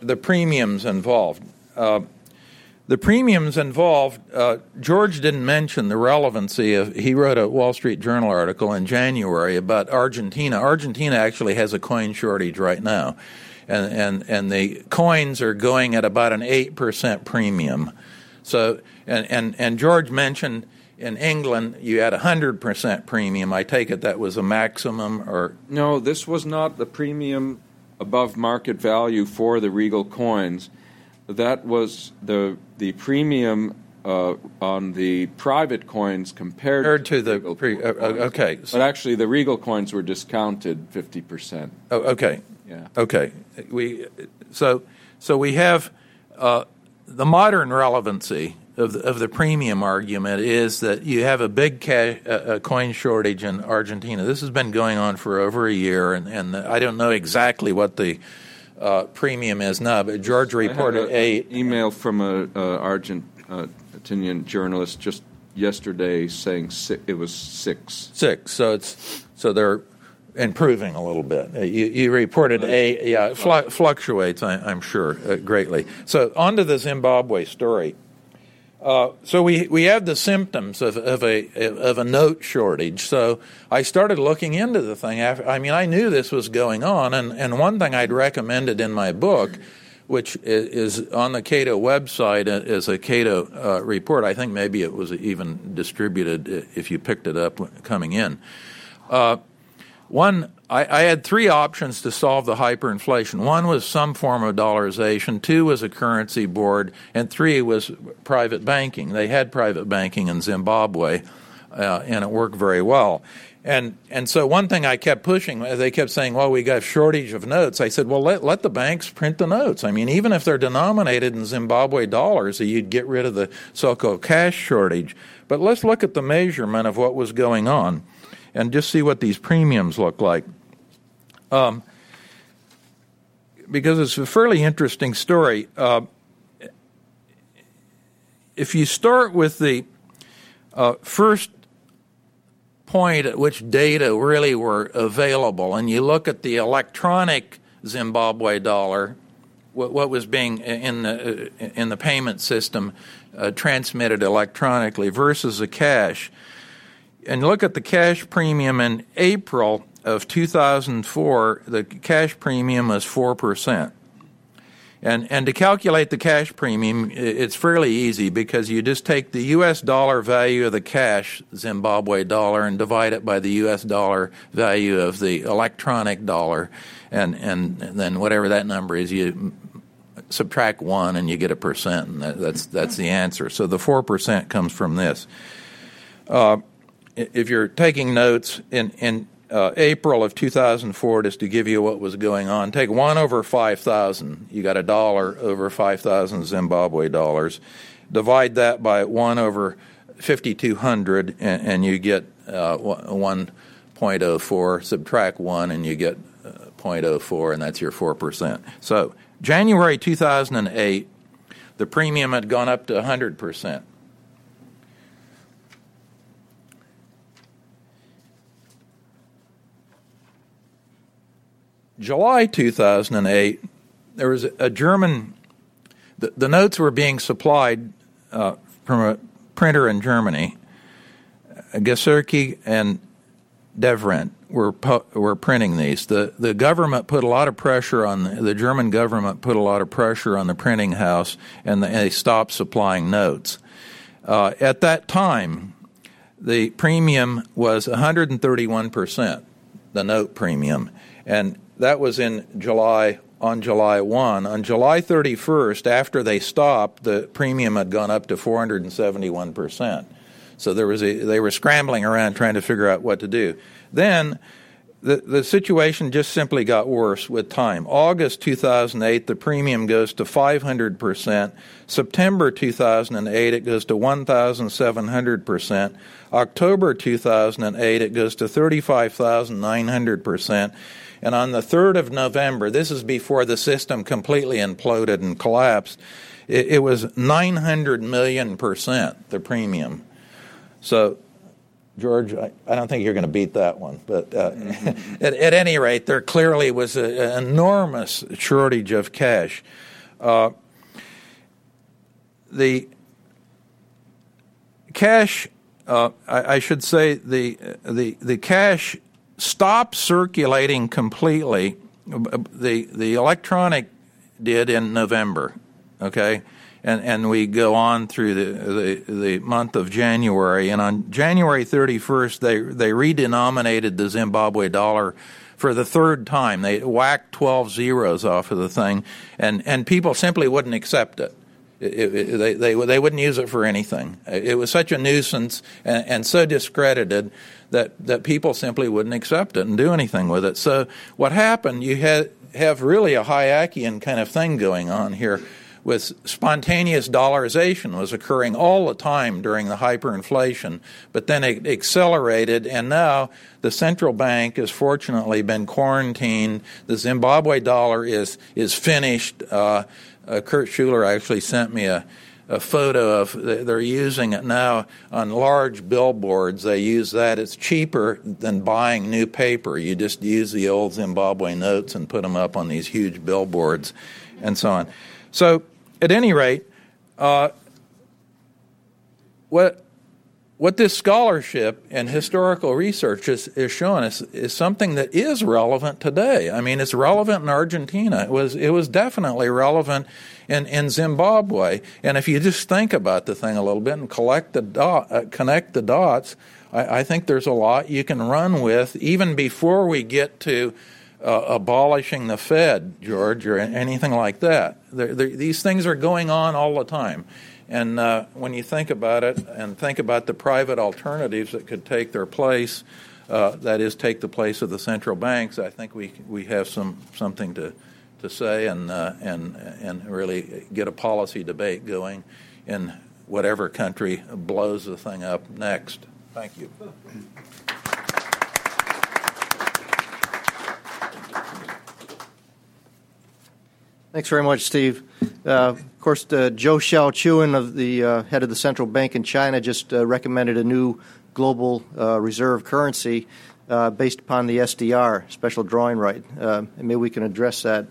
[0.00, 1.42] the premiums involved.
[1.76, 2.00] Uh,
[2.88, 7.98] the premiums involved, uh, George didn't mention the relevancy of, he wrote a Wall Street
[7.98, 10.56] Journal article in January about Argentina.
[10.56, 13.16] Argentina actually has a coin shortage right now.
[13.66, 17.90] And, and, and the coins are going at about an 8% premium.
[18.44, 23.52] So, and, and, and George mentioned in England you had a 100% premium.
[23.52, 25.56] I take it that was a maximum or.
[25.68, 27.60] No, this was not the premium
[27.98, 30.70] above market value for the Regal coins
[31.28, 37.82] that was the the premium uh, on the private coins compared, compared to, the pre,
[37.82, 38.58] uh, uh okay.
[38.70, 41.72] But actually, the Regal coins were discounted fifty percent.
[41.90, 42.42] Oh, okay.
[42.68, 42.86] Yeah.
[42.96, 43.32] Okay.
[43.70, 44.06] We
[44.50, 44.82] so
[45.18, 45.90] so we have
[46.36, 46.64] uh,
[47.06, 51.80] the modern relevancy of the, of the premium argument is that you have a big
[51.80, 54.24] cash, uh, coin shortage in Argentina.
[54.24, 57.72] This has been going on for over a year, and, and I don't know exactly
[57.72, 58.18] what the
[58.80, 60.02] uh, premium is now.
[60.02, 65.22] But George reported a, email from a, a Argentinian journalist just
[65.54, 68.10] yesterday saying si- it was six.
[68.12, 68.52] Six.
[68.52, 69.80] So it's so they're
[70.34, 71.50] improving a little bit.
[71.56, 74.42] Uh, you, you, reported a yeah fl- fluctuates.
[74.42, 75.86] I, am sure uh, greatly.
[76.04, 77.94] So on to the Zimbabwe story.
[78.82, 83.00] Uh, so we, we have the symptoms of, of, a, of a note shortage.
[83.00, 85.18] So I started looking into the thing.
[85.20, 88.80] After, I mean, I knew this was going on, and, and one thing I'd recommended
[88.80, 89.58] in my book,
[90.06, 94.24] which is on the Cato website, uh, is a Cato uh, report.
[94.24, 98.38] I think maybe it was even distributed if you picked it up coming in.
[99.10, 99.38] Uh,
[100.08, 103.44] one, I, I, had three options to solve the hyperinflation.
[103.44, 107.92] One was some form of dollarization, two was a currency board, and three was
[108.24, 109.10] private banking.
[109.10, 111.22] They had private banking in Zimbabwe,
[111.70, 113.22] uh, and it worked very well.
[113.62, 116.80] And and so one thing I kept pushing, they kept saying, "Well, we got a
[116.80, 119.82] shortage of notes." I said, "Well, let let the banks print the notes.
[119.82, 124.22] I mean, even if they're denominated in Zimbabwe dollars, you'd get rid of the so-called
[124.22, 125.16] cash shortage.
[125.48, 128.02] But let's look at the measurement of what was going on."
[128.56, 130.42] and just see what these premiums look like.
[131.50, 131.82] Um,
[133.70, 135.68] because it's a fairly interesting story.
[135.76, 136.02] Uh,
[138.56, 139.84] if you start with the
[140.74, 141.50] uh, first
[142.86, 149.16] point at which data really were available, and you look at the electronic Zimbabwe dollar,
[149.72, 152.92] what, what was being in the in the payment system
[153.36, 156.30] uh, transmitted electronically versus the cash,
[157.26, 163.92] and look at the cash premium in April of 2004, the cash premium was 4%.
[165.02, 169.42] And, and to calculate the cash premium, it's fairly easy because you just take the
[169.46, 174.32] US dollar value of the cash Zimbabwe dollar and divide it by the US dollar
[174.52, 176.70] value of the electronic dollar.
[177.10, 179.52] And, and, then whatever that number is, you
[180.30, 183.48] subtract one and you get a percent, and that, that's, that's the answer.
[183.50, 185.26] So the 4% comes from this.
[186.26, 186.58] Uh,
[187.14, 192.00] if you're taking notes in, in uh, April of 2004, just to give you what
[192.00, 194.48] was going on, take one over 5,000.
[194.50, 197.60] You got a dollar over 5,000 Zimbabwe dollars.
[198.10, 199.76] Divide that by one over
[200.18, 204.84] 5,200, and, and you get uh, 1.04.
[204.84, 208.60] Subtract one, and you get uh, 0.04, and that's your 4%.
[208.80, 211.08] So, January 2008,
[211.76, 213.82] the premium had gone up to 100%.
[221.98, 223.60] July 2008,
[224.16, 225.34] there was a German,
[226.18, 227.92] the, the notes were being supplied
[228.32, 229.18] uh, from a
[229.54, 230.56] printer in Germany.
[231.74, 233.00] Giesecke and
[233.78, 234.74] Devrient were
[235.12, 236.06] were printing these.
[236.06, 239.60] The the government put a lot of pressure on the, the German government put a
[239.60, 243.58] lot of pressure on the printing house, and, the, and they stopped supplying notes.
[244.24, 245.74] Uh, at that time,
[246.40, 249.44] the premium was 131 percent,
[249.92, 250.90] the note premium,
[251.26, 254.46] and that was in July on July 1.
[254.46, 260.06] On July 31st, after they stopped, the premium had gone up to 471%.
[260.58, 263.58] So there was a, they were scrambling around trying to figure out what to do.
[263.92, 264.38] Then
[265.02, 267.86] the, the situation just simply got worse with time.
[267.86, 271.52] August 2008, the premium goes to 500%.
[271.86, 275.96] September 2008, it goes to 1,700%.
[276.32, 280.74] October 2008, it goes to 35,900%.
[281.22, 285.98] And on the 3rd of November, this is before the system completely imploded and collapsed,
[286.48, 290.04] it, it was 900 million percent the premium.
[290.80, 291.18] So
[291.98, 294.00] George, I, I, don't think you're going to beat that one.
[294.06, 294.50] But uh,
[295.20, 299.64] at, at, any rate, there clearly was an enormous shortage of cash.
[300.20, 300.50] Uh,
[302.52, 302.88] the
[304.92, 305.48] cash,
[305.86, 308.96] uh, I, I, should say, the, the, the cash
[309.38, 311.76] stopped circulating completely.
[312.06, 313.88] The, the electronic
[314.42, 315.54] did in November,
[316.00, 316.42] okay?
[316.86, 320.70] and, and we go on through the, the, the month of January.
[320.70, 325.16] And on January 31st, they, they redenominated the Zimbabwe dollar
[325.56, 326.62] for the third time.
[326.62, 329.04] They whacked 12 zeros off of the thing,
[329.36, 331.34] and, and people simply wouldn't accept it.
[331.80, 334.18] It, it, they, they, they wouldn't use it for anything.
[334.26, 337.30] It was such a nuisance and, and, so discredited
[337.70, 340.56] that, that people simply wouldn't accept it and do anything with it.
[340.56, 340.86] So
[341.16, 345.40] what happened, you have really a Hayekian kind of thing going on here
[345.86, 350.80] with spontaneous dollarization was occurring all the time during the hyperinflation,
[351.12, 356.60] but then it accelerated, and now the central bank has fortunately been quarantined.
[356.88, 359.44] The Zimbabwe dollar is is finished.
[359.48, 359.84] Uh,
[360.26, 362.04] uh, Kurt Schuler actually sent me a
[362.48, 366.62] a photo of they're using it now on large billboards.
[366.62, 367.38] They use that.
[367.38, 369.78] It's cheaper than buying new paper.
[369.78, 373.92] You just use the old Zimbabwe notes and put them up on these huge billboards
[374.42, 374.86] and so on.
[375.32, 375.62] So
[376.00, 376.64] at any rate,
[377.18, 377.48] uh,
[379.48, 379.85] what
[380.58, 386.00] what this scholarship and historical research is, is showing us is something that is relevant
[386.00, 386.50] today.
[386.50, 388.24] I mean, it's relevant in Argentina.
[388.24, 390.06] It was it was definitely relevant
[390.48, 391.82] in, in Zimbabwe.
[392.02, 395.12] And if you just think about the thing a little bit and collect the dot,
[395.12, 396.36] uh, connect the dots,
[396.72, 400.72] I, I think there's a lot you can run with even before we get to
[401.22, 404.78] uh, abolishing the Fed, George, or anything like that.
[404.92, 407.26] These things are going on all the time.
[407.68, 411.84] And uh, when you think about it and think about the private alternatives that could
[411.84, 412.84] take their place,
[413.28, 416.68] uh, that is, take the place of the central banks, I think we, we have
[416.68, 417.72] some, something to,
[418.22, 422.22] to say and, uh, and, and really get a policy debate going
[422.66, 422.92] in
[423.26, 426.06] whatever country blows the thing up next.
[426.34, 426.70] Thank you.
[434.12, 435.02] Thanks very much, Steve.
[435.44, 439.22] Uh, of course, uh, Zhou Xiaochuan, of the uh, head of the central bank in
[439.22, 441.00] China, just uh, recommended a new
[441.34, 443.26] global uh, reserve currency
[443.68, 446.22] uh, based upon the SDR, special drawing right.
[446.76, 447.86] maybe we can address that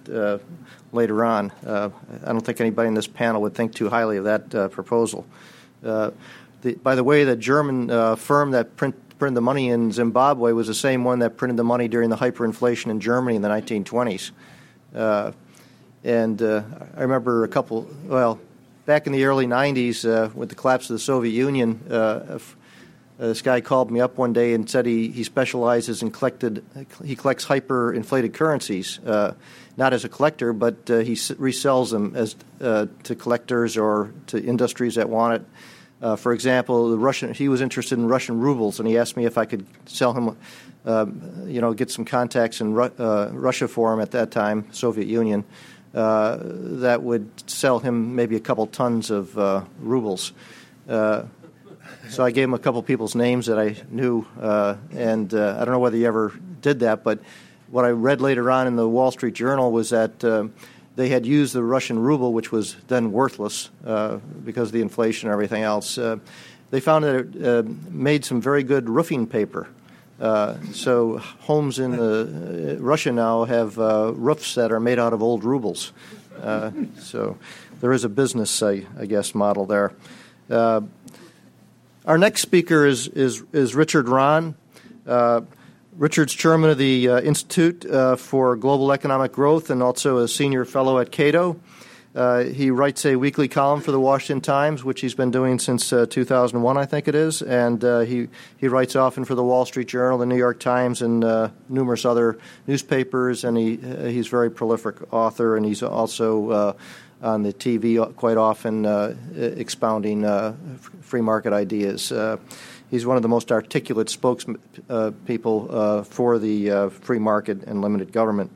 [0.92, 1.52] later on.
[1.66, 1.92] I
[2.26, 5.26] don't think anybody in this panel would think too highly of that proposal.
[5.82, 6.14] The,
[6.82, 10.74] by the way, the German firm that print, printed the money in Zimbabwe was the
[10.74, 14.32] same one that printed the money during the hyperinflation in Germany in the 1920s.
[16.06, 16.62] And uh,
[16.96, 18.40] I remember a couple, well,
[18.86, 22.40] back in the early 90s uh, with the collapse of the Soviet Union, uh, uh,
[23.18, 26.64] this guy called me up one day and said he, he specializes in collected,
[27.04, 29.34] he collects hyperinflated currencies, uh,
[29.78, 34.96] not as a collector, but uh, he resells them as to collectors or to industries
[34.96, 35.48] that want it.
[36.02, 39.26] Uh, for example, the Russian he was interested in Russian rubles, and he asked me
[39.26, 40.38] if I could sell him,
[40.86, 41.06] uh,
[41.46, 45.08] you know, get some contacts in Ru- uh, Russia for him at that time, Soviet
[45.08, 45.46] Union.
[45.96, 50.34] Uh, that would sell him maybe a couple tons of uh, rubles.
[50.90, 51.24] Uh,
[52.10, 55.72] so I gave him a couple people's names that I knew, uh, and I don't
[55.72, 57.20] know whether he ever did that, but
[57.70, 60.20] what I read later on in the Wall Street Journal was that
[60.98, 65.34] they had used the Russian ruble, which was then worthless because of the inflation and
[65.34, 65.96] everything else.
[66.72, 69.70] they found that it made some very good roofing paper.
[70.20, 75.22] Uh, so homes in uh, Russia now have uh, roofs that are made out of
[75.22, 75.92] old rubles.
[76.42, 77.38] Uh, so
[77.82, 79.92] there is a business, I, I guess, model there.
[80.50, 80.82] Uh,
[82.06, 84.56] our next speaker is is, is Richard Rahn.
[85.98, 87.86] Richard's chairman of the Institute
[88.20, 91.60] for Global Economic Growth and also a senior fellow at Cato.
[92.16, 95.92] Uh, he writes a weekly column for the Washington Times, which he's been doing since
[95.92, 99.66] uh, 2001, I think it is, and uh, he he writes often for the Wall
[99.66, 103.44] Street Journal, the New York Times, and uh, numerous other newspapers.
[103.44, 106.72] And he uh, he's a very prolific author, and he's also uh,
[107.22, 108.86] on the TV quite often
[109.36, 110.24] expounding
[111.02, 112.14] free market ideas.
[112.92, 118.52] he's one of the most articulate spokespeople for the free market and limited government.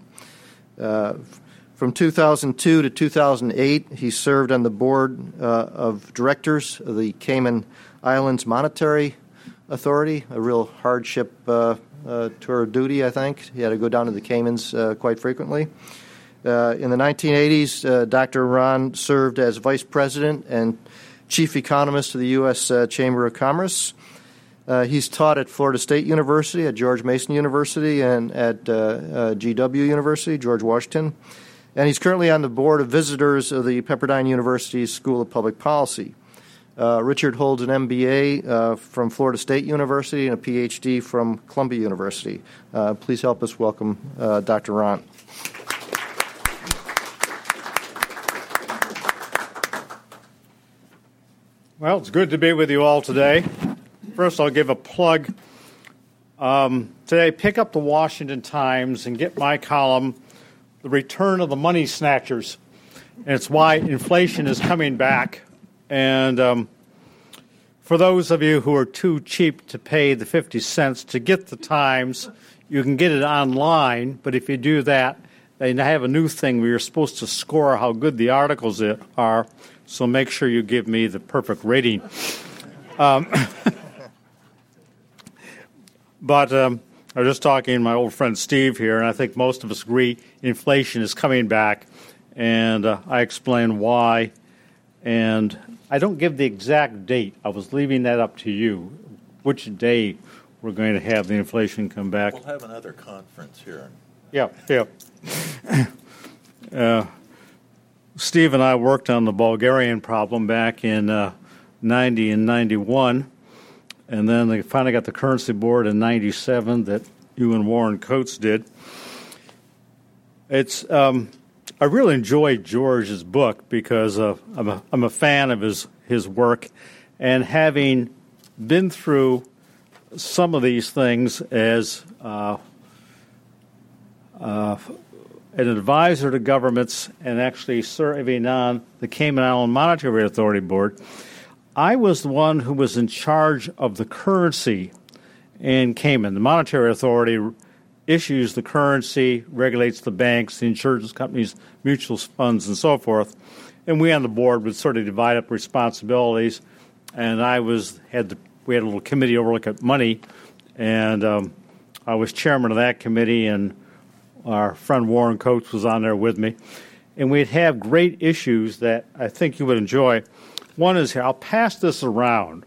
[1.80, 7.66] From 2002 to 2008, he served on the board uh, of directors of the Cayman
[8.04, 9.16] Islands Monetary
[9.70, 11.76] Authority, a real hardship uh,
[12.06, 13.50] uh, tour of duty, I think.
[13.56, 15.70] He had to go down to the Caymans uh, quite frequently.
[16.44, 18.46] Uh, in the 1980s, uh, Dr.
[18.46, 20.78] Rahn served as vice president and
[21.30, 22.70] chief economist of the U.S.
[22.90, 23.94] Chamber of Commerce.
[24.68, 29.34] Uh, he's taught at Florida State University, at George Mason University, and at uh, uh
[29.36, 31.16] GW University, George Washington.
[31.76, 35.60] And he's currently on the board of visitors of the Pepperdine University School of Public
[35.60, 36.16] Policy.
[36.78, 41.80] Uh, Richard holds an MBA uh, from Florida State University and a PhD from Columbia
[41.80, 42.42] University.
[43.02, 44.74] please help us welcome Dr.
[44.74, 45.04] Rahn.
[51.80, 53.46] Well, it's good to be with you all today.
[54.14, 55.34] First, I'll give a plug.
[56.38, 60.14] Um, today, pick up the Washington Times and get my column,
[60.82, 62.58] The Return of the Money Snatchers.
[63.18, 65.42] And it's why inflation is coming back.
[65.90, 66.70] And um,
[67.82, 71.48] for those of you who are too cheap to pay the 50 cents to get
[71.48, 72.30] the Times,
[72.70, 74.20] you can get it online.
[74.24, 75.20] But if you do that,
[75.58, 78.82] they have a new thing where you're supposed to score how good the articles
[79.18, 79.48] are.
[79.86, 82.02] So make sure you give me the perfect rating.
[82.98, 83.30] Um,
[86.22, 86.80] but um,
[87.20, 89.72] I was just talking to my old friend Steve here, and I think most of
[89.72, 91.86] us agree inflation is coming back,
[92.34, 94.32] and uh, I explain why.
[95.04, 97.36] And I don't give the exact date.
[97.44, 98.98] I was leaving that up to you,
[99.44, 100.16] which day
[100.62, 102.36] we're going to have the inflation come back.
[102.36, 103.90] We'll have another conference here.
[104.32, 104.86] Yeah, yeah.
[106.74, 107.06] uh,
[108.16, 111.34] Steve and I worked on the Bulgarian problem back in uh,
[111.82, 113.30] 90 and 91,
[114.10, 117.04] and then they finally got the currency board in 97 that
[117.36, 118.66] you and Warren Coates did.
[120.50, 121.30] It's um,
[121.80, 126.28] I really enjoyed George's book because uh, I'm, a, I'm a fan of his, his
[126.28, 126.68] work,
[127.20, 128.14] and having
[128.58, 129.46] been through
[130.18, 132.58] some of these things as uh,
[134.42, 134.78] uh,
[135.54, 141.00] an advisor to governments and actually serving on the Cayman Island Monetary Authority Board,
[141.80, 144.92] I was the one who was in charge of the currency
[145.62, 146.34] in Cayman.
[146.34, 147.40] The Monetary Authority
[148.06, 151.56] issues the currency, regulates the banks, the insurance companies,
[151.86, 153.34] mutual funds, and so forth.
[153.88, 156.60] And we on the board would sort of divide up responsibilities.
[157.14, 160.20] And I was had the, we had a little committee overlook at money,
[160.76, 161.54] and um,
[162.06, 163.74] I was chairman of that committee and
[164.44, 166.58] our friend Warren Coates was on there with me,
[167.16, 170.24] and we'd have great issues that I think you would enjoy.
[170.80, 171.24] One is here.
[171.24, 172.66] I'll pass this around.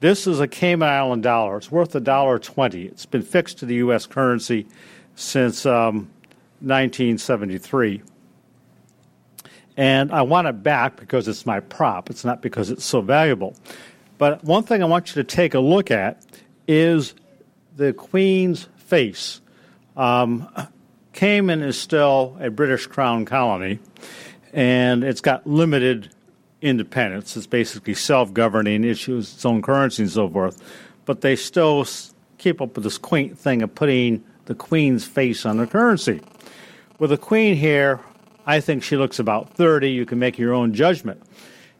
[0.00, 1.56] This is a Cayman Island dollar.
[1.56, 2.82] It's worth a dollar twenty.
[2.82, 4.04] It's been fixed to the U.S.
[4.04, 4.66] currency
[5.14, 6.10] since um,
[6.60, 8.02] 1973.
[9.78, 12.10] And I want it back because it's my prop.
[12.10, 13.56] It's not because it's so valuable.
[14.18, 16.22] But one thing I want you to take a look at
[16.68, 17.14] is
[17.74, 19.40] the Queen's face.
[19.96, 20.46] Um,
[21.14, 23.78] Cayman is still a British Crown colony,
[24.52, 26.10] and it's got limited
[26.66, 27.36] independence.
[27.36, 30.62] It's basically self governing, issues its own currency and so forth.
[31.04, 31.86] But they still
[32.38, 36.20] keep up with this quaint thing of putting the Queen's face on the currency.
[36.98, 38.00] With the Queen here,
[38.46, 39.90] I think she looks about 30.
[39.90, 41.22] You can make your own judgment.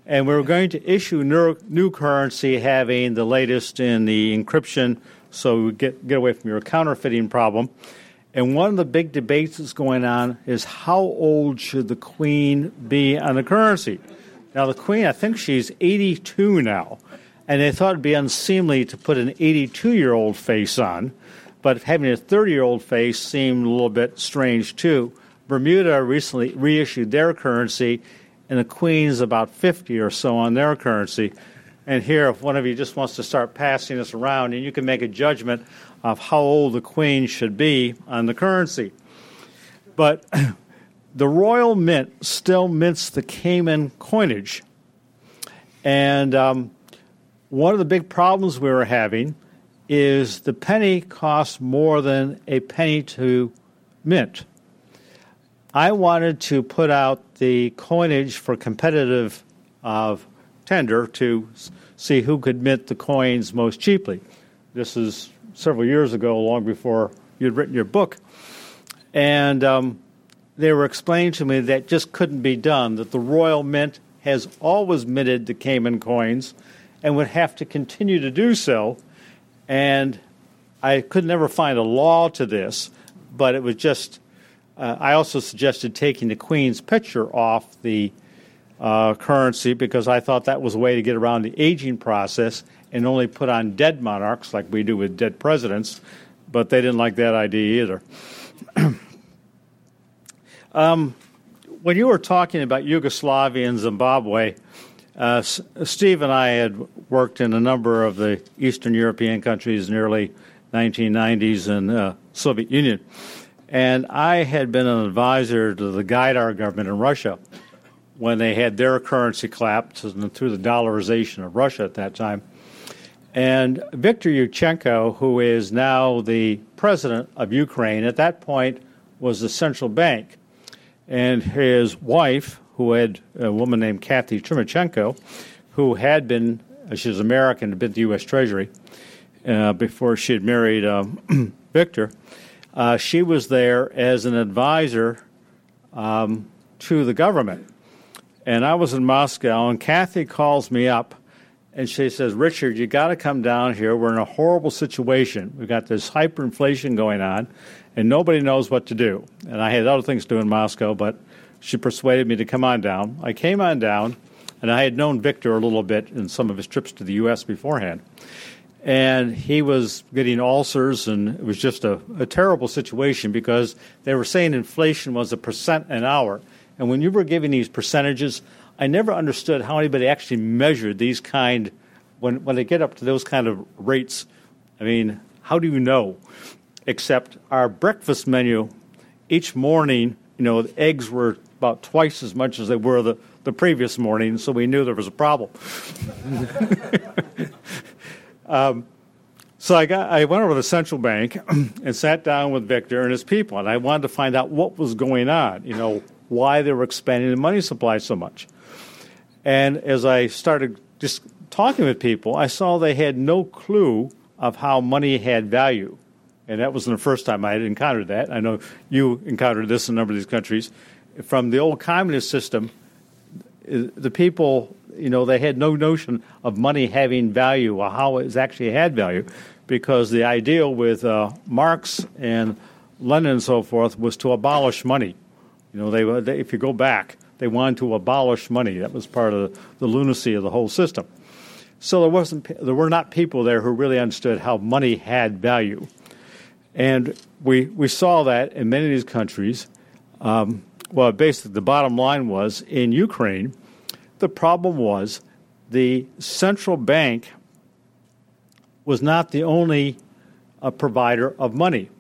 [0.05, 5.64] And we're going to issue new, new currency having the latest in the encryption so
[5.64, 7.70] we get, get away from your counterfeiting problem.
[8.34, 12.68] And one of the big debates that's going on is how old should the Queen
[12.89, 13.99] be on the currency?
[14.57, 16.96] Now, the Queen, I think she's 82 now,
[17.46, 21.12] and they thought it'd be unseemly to put an 82 year old face on,
[21.61, 25.12] but having a 30 year old face seemed a little bit strange too.
[25.46, 28.00] Bermuda recently reissued their currency,
[28.48, 31.34] and the Queen's about 50 or so on their currency.
[31.86, 34.72] And here, if one of you just wants to start passing this around, and you
[34.72, 35.66] can make a judgment
[36.02, 38.92] of how old the queen should be on the currency.
[39.96, 40.24] But
[41.16, 44.62] the Royal Mint still mints the Cayman coinage.
[45.82, 46.70] And um,
[47.48, 49.34] one of the big problems we were having
[49.88, 53.50] is the penny costs more than a penny to
[54.04, 54.44] mint.
[55.72, 59.42] I wanted to put out the coinage for competitive
[59.82, 60.16] uh,
[60.66, 61.48] tender to
[61.96, 64.20] see who could mint the coins most cheaply.
[64.74, 68.18] This is several years ago, long before you'd written your book.
[69.14, 69.98] And um,
[70.59, 74.48] they were explaining to me that just couldn't be done, that the Royal Mint has
[74.61, 76.54] always minted the Cayman coins
[77.02, 78.96] and would have to continue to do so.
[79.68, 80.18] And
[80.82, 82.90] I could never find a law to this,
[83.34, 84.20] but it was just.
[84.76, 88.12] Uh, I also suggested taking the Queen's picture off the
[88.78, 92.62] uh, currency because I thought that was a way to get around the aging process
[92.92, 96.02] and only put on dead monarchs like we do with dead presidents,
[96.52, 98.02] but they didn't like that idea either.
[100.76, 101.14] um,
[101.82, 104.54] when you were talking about Yugoslavia and Zimbabwe,
[105.16, 106.76] Uh, S- Steve and I had
[107.08, 110.30] worked in a number of the Eastern European countries in the early
[110.74, 113.00] 1990s and uh, Soviet Union.
[113.70, 117.38] And I had been an advisor to the Gaidar government in Russia
[118.18, 122.42] when they had their currency collapse through the dollarization of Russia at that time.
[123.34, 128.82] And Viktor Yushchenko, who is now the president of Ukraine, at that point
[129.18, 130.36] was the central bank.
[131.09, 135.16] And his wife, who had a woman named Kathy Chumachenko,
[135.72, 136.61] who had been,
[136.94, 138.22] she was American, had been to the U.S.
[138.22, 138.70] Treasury
[139.46, 142.11] uh, before she had married um, Victor.
[142.74, 145.24] Uh, she was there as an advisor
[145.92, 146.50] um,
[146.80, 147.68] to the government.
[148.44, 151.14] And I was in Moscow, and Kathy calls me up
[151.76, 153.94] and she says, Richard, you got to come down here.
[153.94, 155.52] We're in a horrible situation.
[155.59, 157.48] We've got this hyperinflation going on,
[157.97, 159.24] and nobody knows what to do.
[159.49, 161.18] And I had other things to do in Moscow, but
[161.61, 163.18] she persuaded me to come on down.
[163.22, 164.16] I came on down,
[164.62, 167.14] and I had known Victor a little bit in some of his trips to the
[167.14, 167.42] U.S.
[167.42, 168.03] beforehand.
[168.84, 173.74] And he was getting ulcers, and it was just a, a terrible situation because
[174.05, 176.40] they were saying inflation was a percent an hour.
[176.78, 178.42] And when you were giving these percentages,
[178.78, 181.72] I never understood how anybody actually measured these kind
[182.20, 184.26] when when they get up to those kind of rates.
[184.78, 186.16] I mean, how do you know?
[186.87, 188.68] Except our breakfast menu
[189.28, 193.16] each morning, you know, the eggs were about twice as much as they were the,
[193.45, 195.51] the previous morning, so we knew there was a problem.
[198.47, 198.87] um,
[199.59, 203.03] so I got I went over to the central bank and sat down with Victor
[203.03, 205.64] and his people, and I wanted to find out what was going on.
[205.64, 208.47] You know, why they were expanding the money supply so much.
[209.45, 214.57] And as I started just talking with people, I saw they had no clue of
[214.57, 215.97] how money had value.
[216.49, 218.32] And that wasn't the first time I had encountered that.
[218.32, 220.70] I know you encountered this in a number of these countries.
[221.22, 222.70] From the old communist system,
[223.64, 228.36] the people, you know, they had no notion of money having value or how it
[228.36, 229.26] actually had value
[229.66, 232.57] because the ideal with uh, Marx and
[233.01, 235.16] Lenin and so forth was to abolish money.
[235.74, 238.78] You know, they, they if you go back, they wanted to abolish money.
[238.78, 241.07] That was part of the lunacy of the whole system.
[241.80, 245.86] So there wasn't there were not people there who really understood how money had value,
[246.76, 249.66] and we we saw that in many of these countries.
[250.20, 250.62] Um,
[250.92, 253.54] well, basically, the bottom line was in Ukraine,
[254.20, 255.20] the problem was
[255.70, 257.32] the central bank
[258.84, 259.96] was not the only
[260.62, 261.90] uh, provider of money.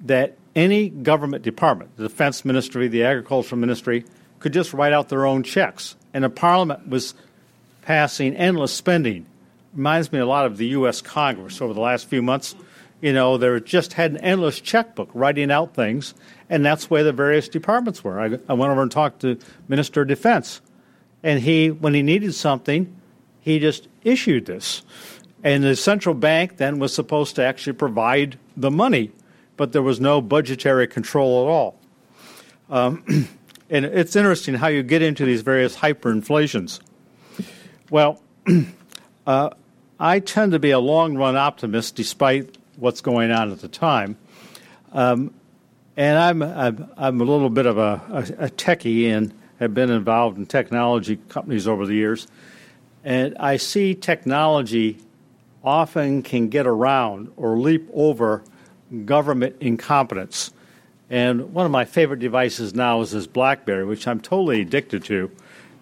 [0.00, 4.04] That any government department, the defense ministry, the agricultural ministry,
[4.40, 5.94] could just write out their own checks.
[6.12, 7.14] And the Parliament was
[7.82, 9.26] passing endless spending.
[9.72, 11.00] Reminds me a lot of the U.S.
[11.00, 12.56] Congress over the last few months.
[13.02, 16.14] You know, they just had an endless checkbook writing out things,
[16.48, 18.18] and that's where the various departments were.
[18.18, 19.38] I, I went over and talked to
[19.68, 20.62] Minister of Defense,
[21.22, 22.96] and he, when he needed something,
[23.40, 24.82] he just issued this.
[25.44, 29.10] And the central bank then was supposed to actually provide the money,
[29.58, 31.78] but there was no budgetary control at all.
[32.70, 33.28] Um,
[33.72, 36.80] And it's interesting how you get into these various hyperinflations.
[37.88, 38.20] Well,
[39.26, 39.50] uh,
[39.98, 44.16] I tend to be a long run optimist despite what's going on at the time.
[44.92, 45.32] Um,
[45.96, 49.90] and I'm, I'm, I'm, a little bit of a, a, a techie and have been
[49.90, 52.26] involved in technology companies over the years.
[53.04, 54.98] And I see technology
[55.64, 58.42] often can get around or leap over
[59.04, 60.52] government incompetence.
[61.10, 65.30] And one of my favorite devices now is this BlackBerry, which I'm totally addicted to.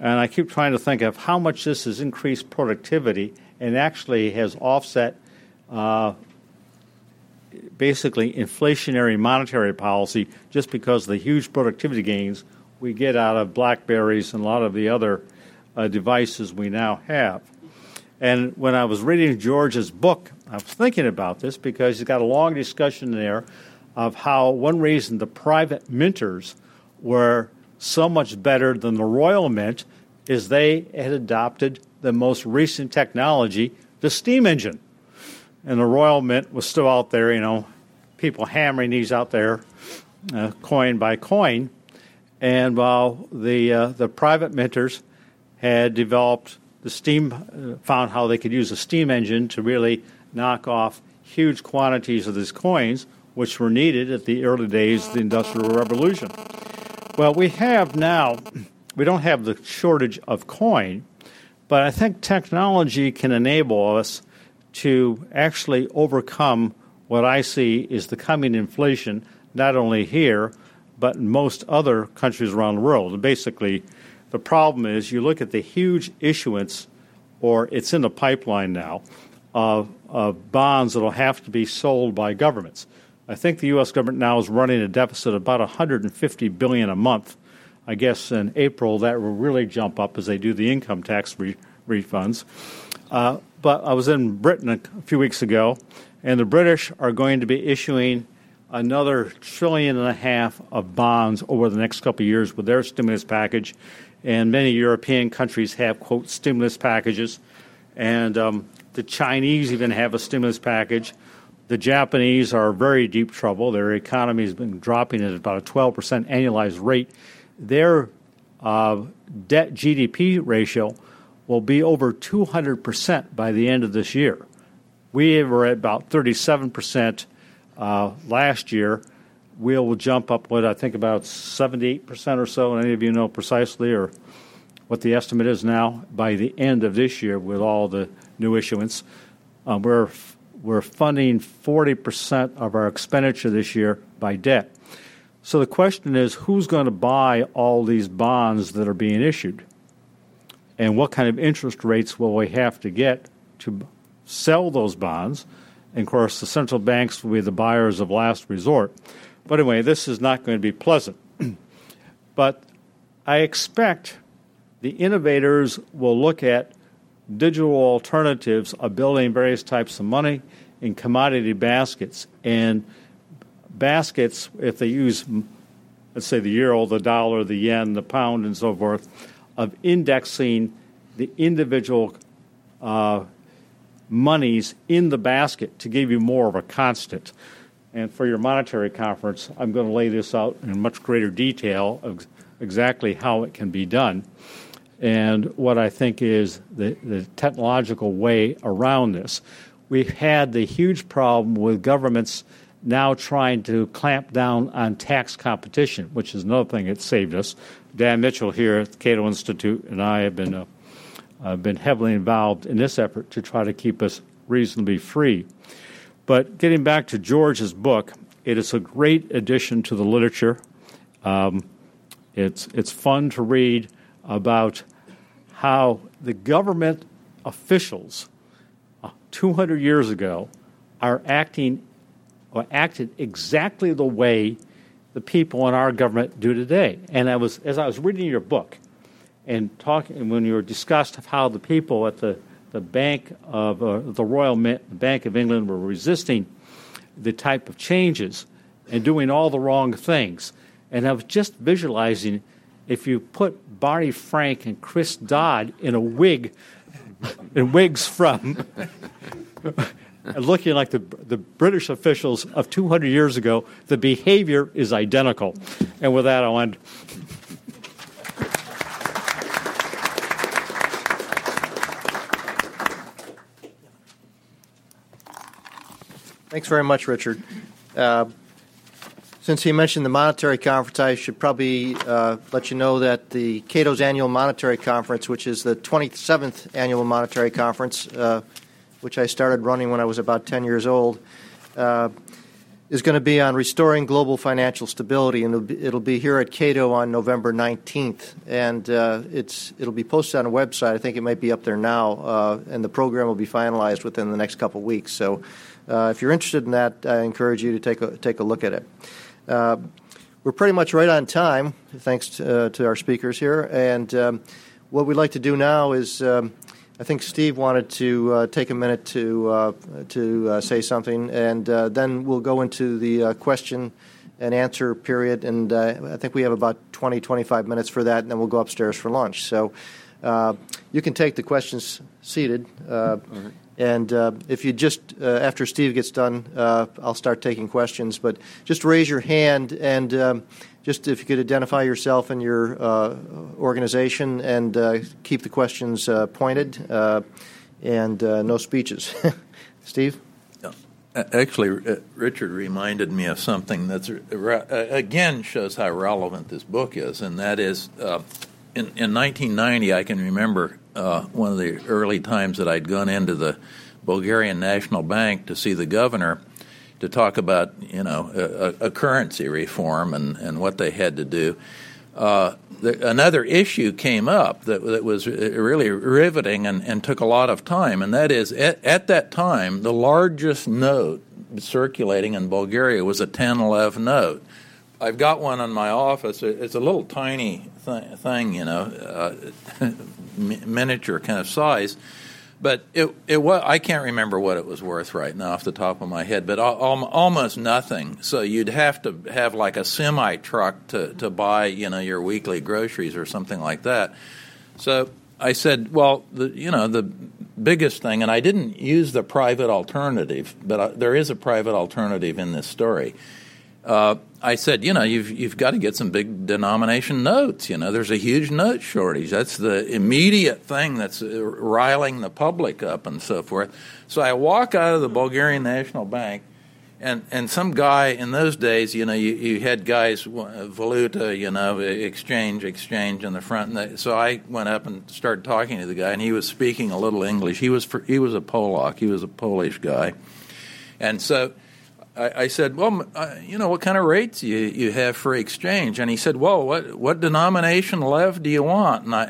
[0.01, 4.30] And I keep trying to think of how much this has increased productivity and actually
[4.32, 5.16] has offset
[5.70, 6.14] uh,
[7.81, 12.45] basically inflationary monetary policy just because of the huge productivity gains
[12.78, 15.22] we get out of Blackberries and a lot of the other
[15.74, 17.41] uh, devices we now have.
[18.20, 22.20] And when I was reading George's book, I was thinking about this because he's got
[22.20, 23.47] a long discussion there
[23.97, 26.57] of how one reason the private minters
[27.01, 29.87] were so much better than the royal mint
[30.28, 34.81] is they had adopted the most recent technology, the steam engine.
[35.65, 37.67] And the royal mint was still out there, you know,
[38.17, 39.61] people hammering these out there,
[40.33, 41.71] uh, coin by coin.
[42.41, 45.03] And while the uh, the private minters
[45.59, 50.03] had developed the steam, uh, found how they could use a steam engine to really
[50.33, 55.15] knock off huge quantities of these coins, which were needed at the early days of
[55.15, 56.31] the Industrial Revolution.
[57.19, 58.39] Well, we have now,
[58.97, 61.05] we don't have the shortage of coin,
[61.69, 64.23] but I think technology can enable us
[64.73, 66.75] to actually overcome
[67.09, 70.53] what I see is the coming inflation, not only here,
[70.99, 73.21] but in most other countries around the world.
[73.21, 73.83] Basically,
[74.31, 76.87] The problem is you look at the huge issuance,
[77.41, 79.03] or it's in the pipeline now,
[79.55, 82.87] of, of bonds that will have to be sold by governments.
[83.27, 83.93] I think the U.S.
[83.93, 87.37] government now is running a deficit of about 150 billion a month.
[87.87, 91.39] I guess in April that will really jump up as they do the income tax
[91.39, 91.57] re-
[91.89, 92.45] refunds.
[93.11, 95.77] Uh, but I was in Britain a few weeks ago,
[96.23, 98.27] and the British are going to be issuing
[98.71, 102.83] another trillion and a half of bonds over the next couple of years with their
[102.83, 103.75] stimulus package.
[104.23, 107.41] And many European countries have, quote, stimulus packages.
[107.97, 111.13] And um, the Chinese even have a stimulus package.
[111.69, 113.73] The Japanese are very deep trouble.
[113.73, 117.11] Their economy has been dropping at about a 12% annualized rate.
[117.59, 118.09] Their
[118.61, 119.03] uh,
[119.47, 120.95] debt GDP ratio
[121.51, 124.46] will be over 200% by the end of this year.
[125.12, 127.26] We were at about 37%
[127.76, 129.03] uh, last year.
[129.59, 132.74] We will jump up, what I think about 78% or so.
[132.76, 134.12] and Any of you know precisely or
[134.86, 138.55] what the estimate is now by the end of this year with all the new
[138.55, 139.03] issuance.
[139.66, 140.09] Uh, we're
[140.62, 144.70] we're funding 40% of our expenditure this year by debt.
[145.42, 149.64] So the question is who's going to buy all these bonds that are being issued?
[150.81, 153.28] And what kind of interest rates will we have to get
[153.59, 153.87] to
[154.24, 155.45] sell those bonds?
[155.95, 158.91] And of course, the central banks will be the buyers of last resort.
[159.47, 161.18] But anyway, this is not going to be pleasant.
[162.35, 162.62] but
[163.26, 164.16] I expect
[164.81, 166.72] the innovators will look at
[167.37, 170.41] digital alternatives of building various types of money
[170.81, 172.26] in commodity baskets.
[172.43, 172.87] And
[173.68, 175.26] baskets, if they use,
[176.14, 179.30] let's say, the euro, the dollar, the yen, the pound, and so forth,
[179.61, 180.73] of indexing
[181.19, 182.15] the individual
[182.81, 183.23] uh,
[184.09, 187.33] monies in the basket to give you more of a constant.
[187.93, 192.01] And for your monetary conference, I'm going to lay this out in much greater detail
[192.03, 192.27] of
[192.59, 194.25] exactly how it can be done
[194.99, 199.43] and what I think is the, the technological way around this.
[199.91, 202.45] We've had the huge problem with governments
[202.83, 207.57] now trying to clamp down on tax competition, which is another thing that saved us.
[207.95, 210.64] Dan Mitchell here at the Cato Institute and I have been, uh,
[211.45, 215.47] uh, been heavily involved in this effort to try to keep us reasonably free.
[216.26, 218.12] But getting back to George's book,
[218.45, 220.59] it is a great addition to the literature.
[221.24, 221.62] Um,
[222.35, 223.89] it's, it's fun to read
[224.24, 224.83] about
[225.53, 227.05] how the government
[227.45, 228.28] officials
[229.03, 230.49] uh, 200 years ago
[231.03, 231.83] are acting
[232.53, 234.57] or acted exactly the way
[235.12, 236.98] the people in our government do today.
[237.11, 238.78] And I was, as I was reading your book
[239.46, 242.38] and talking, when you were discussed how the people at the,
[242.72, 246.46] the Bank of uh, the Royal Bank of England were resisting
[247.16, 248.46] the type of changes
[248.90, 250.53] and doing all the wrong things.
[250.90, 252.42] And I was just visualizing
[252.88, 256.53] if you put Barney Frank and Chris Dodd in a wig,
[257.55, 258.66] in wigs from,
[260.37, 265.55] looking like the, the British officials of 200 years ago, the behavior is identical.
[266.01, 266.77] And with that, I'll end.
[276.51, 277.41] Thanks very much, Richard.
[277.97, 278.25] Uh,
[279.41, 283.61] since he mentioned the monetary conference, I should probably uh, let you know that the
[283.62, 288.43] Cato's annual monetary conference, which is the 27th annual monetary conference, uh,
[289.01, 291.18] which I started running when I was about 10 years old,
[291.76, 292.11] uh,
[292.90, 296.38] is going to be on restoring global financial stability, and it'll be, it'll be here
[296.38, 298.34] at Cato on November 19th.
[298.48, 300.94] And uh, it's it'll be posted on a website.
[300.94, 304.03] I think it might be up there now, uh, and the program will be finalized
[304.03, 305.12] within the next couple weeks.
[305.12, 305.42] So,
[305.88, 308.64] uh, if you're interested in that, I encourage you to take a take a look
[308.64, 308.88] at it.
[309.46, 309.76] Uh,
[310.42, 313.68] we're pretty much right on time, thanks to, uh, to our speakers here.
[313.70, 314.40] And um,
[314.88, 316.55] what we'd like to do now is, um,
[317.01, 319.72] I think Steve wanted to uh, take a minute to uh,
[320.11, 323.90] to uh, say something, and uh, then we'll go into the question
[324.38, 325.42] and answer period.
[325.42, 328.59] And I think we have about 20, 25 minutes for that, and then we'll go
[328.59, 329.44] upstairs for lunch.
[329.44, 329.72] So
[330.92, 332.66] you can take the questions seated.
[333.80, 338.18] And uh, if you just, uh, after Steve gets done, uh, I'll start taking questions.
[338.18, 338.36] But
[338.66, 340.42] just raise your hand and um,
[340.91, 343.16] just if you could identify yourself and your uh,
[343.61, 346.84] organization and uh, keep the questions uh, pointed
[347.80, 349.14] and no speeches.
[349.84, 350.20] Steve?
[351.14, 351.68] Actually,
[352.16, 354.09] Richard reminded me of something that
[354.91, 357.88] again shows how relevant this book is, and that is
[358.74, 363.09] in, in 1990, I can remember uh, one of the early times that I'd gone
[363.09, 363.57] into the
[364.05, 366.41] Bulgarian National Bank to see the governor
[367.01, 368.30] to talk about, you know,
[368.80, 371.57] a, a currency reform and, and what they had to do.
[372.14, 377.26] uh, the, another issue came up that, that was really riveting and, and, took a
[377.26, 381.22] lot of time, and that is at, at, that time, the largest note
[381.59, 384.42] circulating in Bulgaria was a 10-11 note.
[384.98, 386.42] I've got one in my office.
[386.42, 388.80] It's a little tiny th- thing, you know,
[389.80, 389.90] uh,
[390.36, 391.96] miniature kind of size
[392.61, 395.73] but it it was I can't remember what it was worth right now off the
[395.73, 398.23] top of my head, but al- almost nothing.
[398.23, 402.21] So you'd have to have like a semi truck to to buy you know your
[402.21, 404.15] weekly groceries or something like that.
[404.77, 409.23] So I said, well, the, you know the biggest thing, and I didn't use the
[409.23, 413.15] private alternative, but I, there is a private alternative in this story.
[413.85, 417.70] Uh, I said, you know, you've you've got to get some big denomination notes.
[417.70, 419.31] You know, there's a huge note shortage.
[419.31, 423.74] That's the immediate thing that's uh, riling the public up and so forth.
[424.07, 426.43] So I walk out of the Bulgarian National Bank,
[427.01, 431.37] and and some guy in those days, you know, you, you had guys uh, valuta,
[431.37, 433.74] you know, exchange, exchange in the front.
[433.74, 436.91] They, so I went up and started talking to the guy, and he was speaking
[436.91, 437.59] a little English.
[437.59, 438.99] He was for, he was a Polak.
[438.99, 440.12] He was a Polish guy,
[440.99, 441.53] and so
[442.21, 445.35] I, I said, well, uh, you know, what kind of rates you you have for
[445.35, 445.99] exchange?
[445.99, 449.07] And he said, well, what what denomination lev do you want?
[449.07, 449.25] And I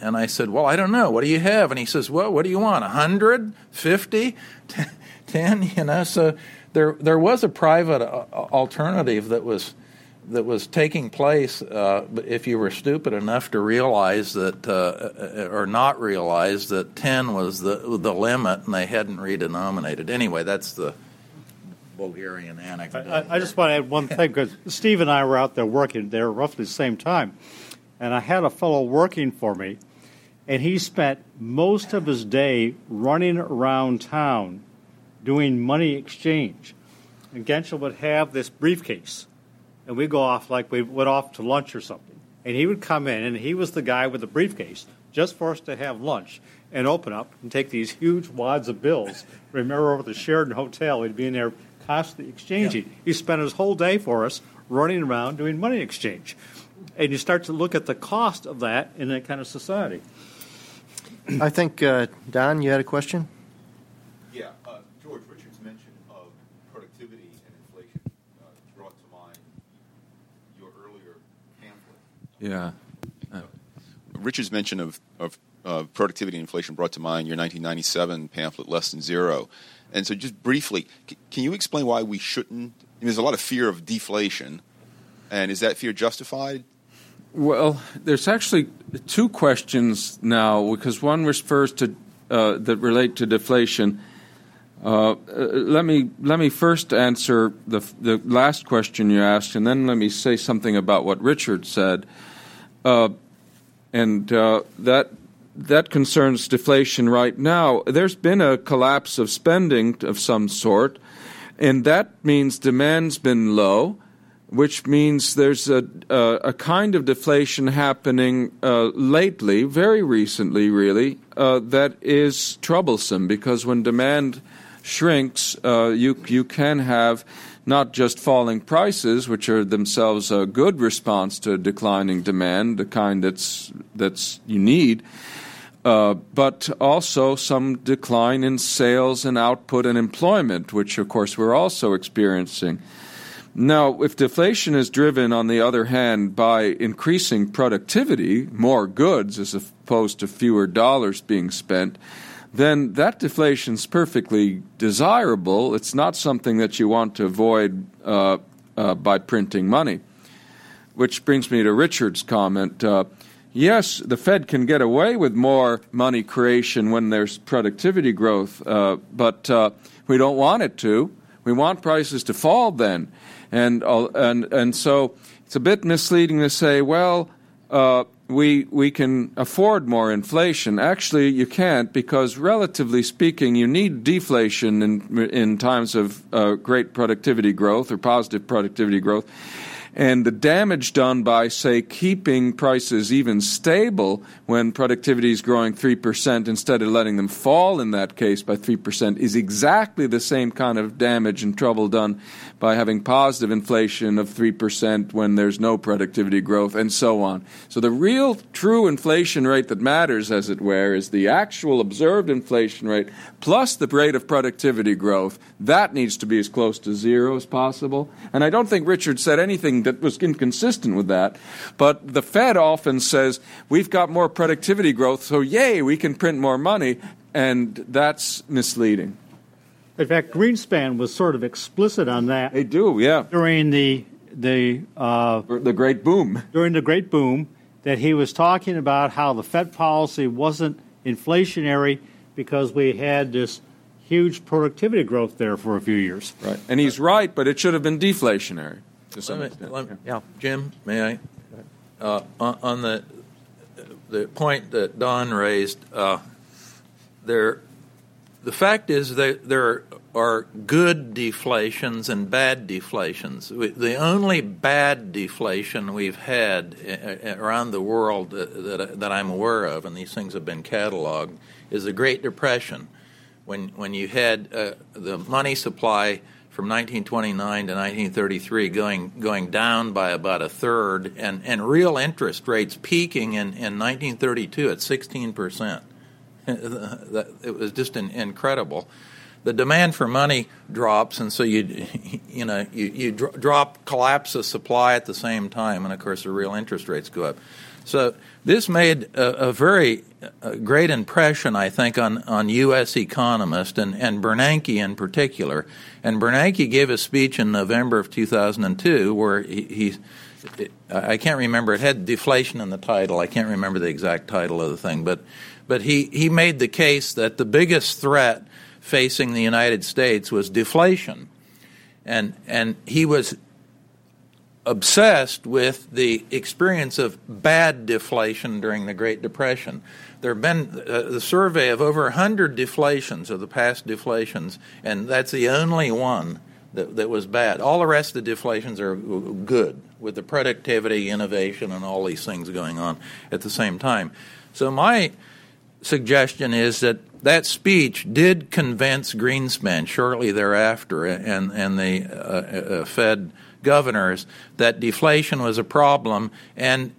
[0.00, 1.10] and I said, well, I don't know.
[1.10, 1.70] What do you have?
[1.70, 2.84] And he says, well, what do you want?
[2.84, 4.36] A hundred, fifty,
[5.26, 5.70] ten?
[5.76, 6.36] You know, so
[6.72, 9.74] there there was a private uh, alternative that was
[10.30, 15.48] that was taking place uh, if you were stupid enough to realize that uh, uh
[15.50, 20.74] or not realize that 10 was the the limit and they hadn't redenominated anyway that's
[20.74, 20.94] the
[22.02, 23.06] Bulgarian anecdote.
[23.06, 25.64] I, I, just want to add one thing because Steve and I were out there
[25.64, 27.36] working there roughly the same time,
[28.00, 29.78] and I had a fellow working for me,
[30.48, 34.64] and he spent most of his day running around town
[35.22, 36.74] doing money exchange.
[37.32, 39.28] And Gensel would have this briefcase,
[39.86, 42.18] and we'd go off like we went off to lunch or something.
[42.44, 45.52] And he would come in, and he was the guy with the briefcase just for
[45.52, 46.40] us to have lunch
[46.72, 49.24] and open up and take these huge wads of bills.
[49.52, 51.52] Remember over the Sheraton Hotel, he'd be in there
[51.86, 52.84] constantly exchanging.
[52.84, 52.96] Yeah.
[53.04, 56.36] He spent his whole day for us running around doing money exchange.
[56.96, 60.02] And you start to look at the cost of that in that kind of society.
[61.40, 63.28] I think, uh, Don, you had a question?
[64.32, 66.26] Yeah, uh, George Richard's mention of
[66.72, 68.00] productivity and inflation
[68.40, 69.38] uh, brought to mind
[70.58, 71.16] your earlier
[71.60, 71.98] pamphlet.
[72.40, 72.72] Yeah.
[73.32, 73.42] Uh,
[74.14, 78.90] Richard's mention of, of uh, productivity and inflation brought to mind your 1997 pamphlet, Less
[78.90, 79.48] Than Zero.
[79.92, 80.86] And so, just briefly,
[81.30, 82.72] can you explain why we shouldn't?
[82.80, 84.62] I mean, there's a lot of fear of deflation,
[85.30, 86.64] and is that fear justified?
[87.34, 88.68] Well, there's actually
[89.06, 91.94] two questions now because one refers to
[92.30, 94.00] uh, that relate to deflation.
[94.84, 99.66] Uh, uh, let me let me first answer the the last question you asked, and
[99.66, 102.06] then let me say something about what Richard said.
[102.84, 103.10] Uh,
[103.92, 105.10] and uh, that
[105.54, 107.82] that concerns deflation right now.
[107.86, 110.98] There's been a collapse of spending of some sort,
[111.58, 113.98] and that means demand's been low,
[114.48, 121.18] which means there's a, a, a kind of deflation happening uh, lately, very recently, really,
[121.36, 124.42] uh, that is troublesome because when demand
[124.82, 127.24] shrinks, uh, you you can have
[127.64, 133.22] not just falling prices, which are themselves a good response to declining demand, the kind
[133.22, 135.02] that's that's you need
[135.84, 141.54] uh, but also some decline in sales and output and employment, which of course we're
[141.54, 142.80] also experiencing.
[143.54, 149.54] Now, if deflation is driven, on the other hand, by increasing productivity, more goods as
[149.54, 151.98] opposed to fewer dollars being spent,
[152.54, 155.74] then that deflation is perfectly desirable.
[155.74, 158.38] It's not something that you want to avoid uh,
[158.76, 160.00] uh, by printing money.
[160.94, 162.84] Which brings me to Richard's comment.
[163.54, 168.96] Yes, the Fed can get away with more money creation when there's productivity growth, uh,
[169.12, 169.70] but uh,
[170.06, 171.14] we don't want it to.
[171.44, 173.12] We want prices to fall then,
[173.50, 177.28] and uh, and and so it's a bit misleading to say, well,
[177.70, 180.78] uh, we we can afford more inflation.
[180.78, 186.94] Actually, you can't because, relatively speaking, you need deflation in in times of uh, great
[186.94, 189.26] productivity growth or positive productivity growth
[189.94, 196.48] and the damage done by, say, keeping prices even stable when productivity is growing 3%
[196.48, 200.78] instead of letting them fall in that case by 3% is exactly the same kind
[200.78, 202.20] of damage and trouble done
[202.62, 207.44] by having positive inflation of 3% when there's no productivity growth, and so on.
[207.68, 212.30] So the real true inflation rate that matters, as it were, is the actual observed
[212.30, 213.08] inflation rate
[213.40, 215.40] plus the rate of productivity growth.
[215.58, 218.08] That needs to be as close to zero as possible.
[218.32, 221.34] And I don't think Richard said anything that was inconsistent with that.
[221.78, 223.40] But the Fed often says,
[223.70, 226.98] we've got more productivity growth, so yay, we can print more money,
[227.34, 229.16] and that's misleading.
[229.98, 232.52] In fact, Greenspan was sort of explicit on that.
[232.52, 233.24] They do, yeah.
[233.30, 236.42] During the the uh, the great boom.
[236.52, 237.48] During the great boom,
[237.82, 241.98] that he was talking about how the Fed policy wasn't inflationary
[242.34, 243.60] because we had this
[244.08, 246.32] huge productivity growth there for a few years.
[246.42, 248.78] Right, and he's right, but it should have been deflationary
[249.10, 249.72] to some me, extent.
[249.72, 250.20] me, yeah.
[250.38, 251.18] Jim, may I?
[252.00, 253.04] Uh, on, on, the
[254.10, 256.18] the point that Don raised, uh,
[257.24, 257.60] there,
[258.44, 259.84] the fact is that there
[260.14, 263.48] are good deflations and bad deflations.
[263.48, 266.76] The only bad deflation we've had
[267.24, 271.36] around the world that, that I'm aware of, and these things have been cataloged,
[271.70, 272.88] is the Great Depression,
[273.44, 276.20] when when you had uh, the money supply
[276.50, 282.46] from 1929 to 1933 going going down by about a third, and, and real interest
[282.46, 285.82] rates peaking in, in 1932 at 16 percent.
[287.42, 288.88] it was just an, incredible
[289.44, 291.86] the demand for money drops, and so you
[292.28, 296.22] you know you, you drop collapse of supply at the same time, and of course
[296.22, 297.36] the real interest rates go up.
[297.84, 298.14] So
[298.44, 300.04] this made a, a very
[300.40, 302.96] a great impression, I think, on, on U.S.
[302.96, 305.66] economists and, and Bernanke in particular.
[306.04, 309.96] And Bernanke gave a speech in November of 2002 where he, he
[310.90, 313.18] I can't remember, it had deflation in the title.
[313.18, 315.24] I can't remember the exact title of the thing, but,
[315.72, 318.46] but he, he made the case that the biggest threat
[318.82, 321.30] facing the United States was deflation.
[322.04, 323.38] And, and he was
[324.66, 329.82] obsessed with the experience of bad deflation during the Great Depression.
[330.20, 335.08] There have been uh, the survey of over 100 deflations of the past deflations, and
[335.08, 336.40] that's the only one
[336.74, 337.62] that, that was bad.
[337.62, 342.26] All the rest of the deflations are good, with the productivity, innovation, and all these
[342.26, 342.98] things going on
[343.30, 344.12] at the same time.
[344.52, 345.12] So, my
[345.82, 352.84] suggestion is that that speech did convince Greenspan shortly thereafter and, and the uh, uh,
[352.84, 353.30] Fed
[353.62, 354.26] governors
[354.56, 356.32] that deflation was a problem.
[356.56, 356.92] And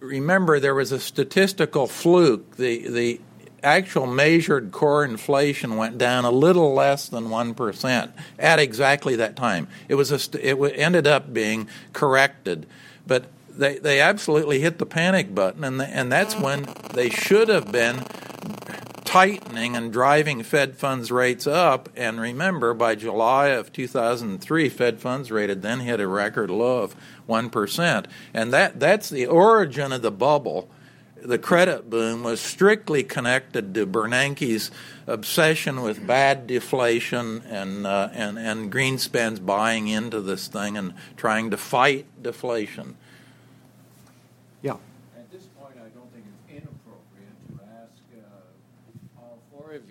[0.00, 2.56] remember, there was a statistical fluke.
[2.56, 3.20] The, the
[3.62, 9.68] actual measured core inflation went down a little less than 1% at exactly that time.
[9.88, 12.66] It, was a, it ended up being corrected.
[13.06, 13.26] But
[13.60, 17.70] they, they absolutely hit the panic button, and, the, and that's when they should have
[17.70, 18.04] been
[19.04, 21.88] tightening and driving Fed funds rates up.
[21.94, 26.82] And remember, by July of 2003, Fed funds rate had then hit a record low
[26.82, 26.96] of
[27.28, 28.06] 1%.
[28.32, 30.70] And that, that's the origin of the bubble.
[31.22, 34.70] The credit boom was strictly connected to Bernanke's
[35.06, 41.50] obsession with bad deflation and, uh, and, and Greenspan's buying into this thing and trying
[41.50, 42.96] to fight deflation.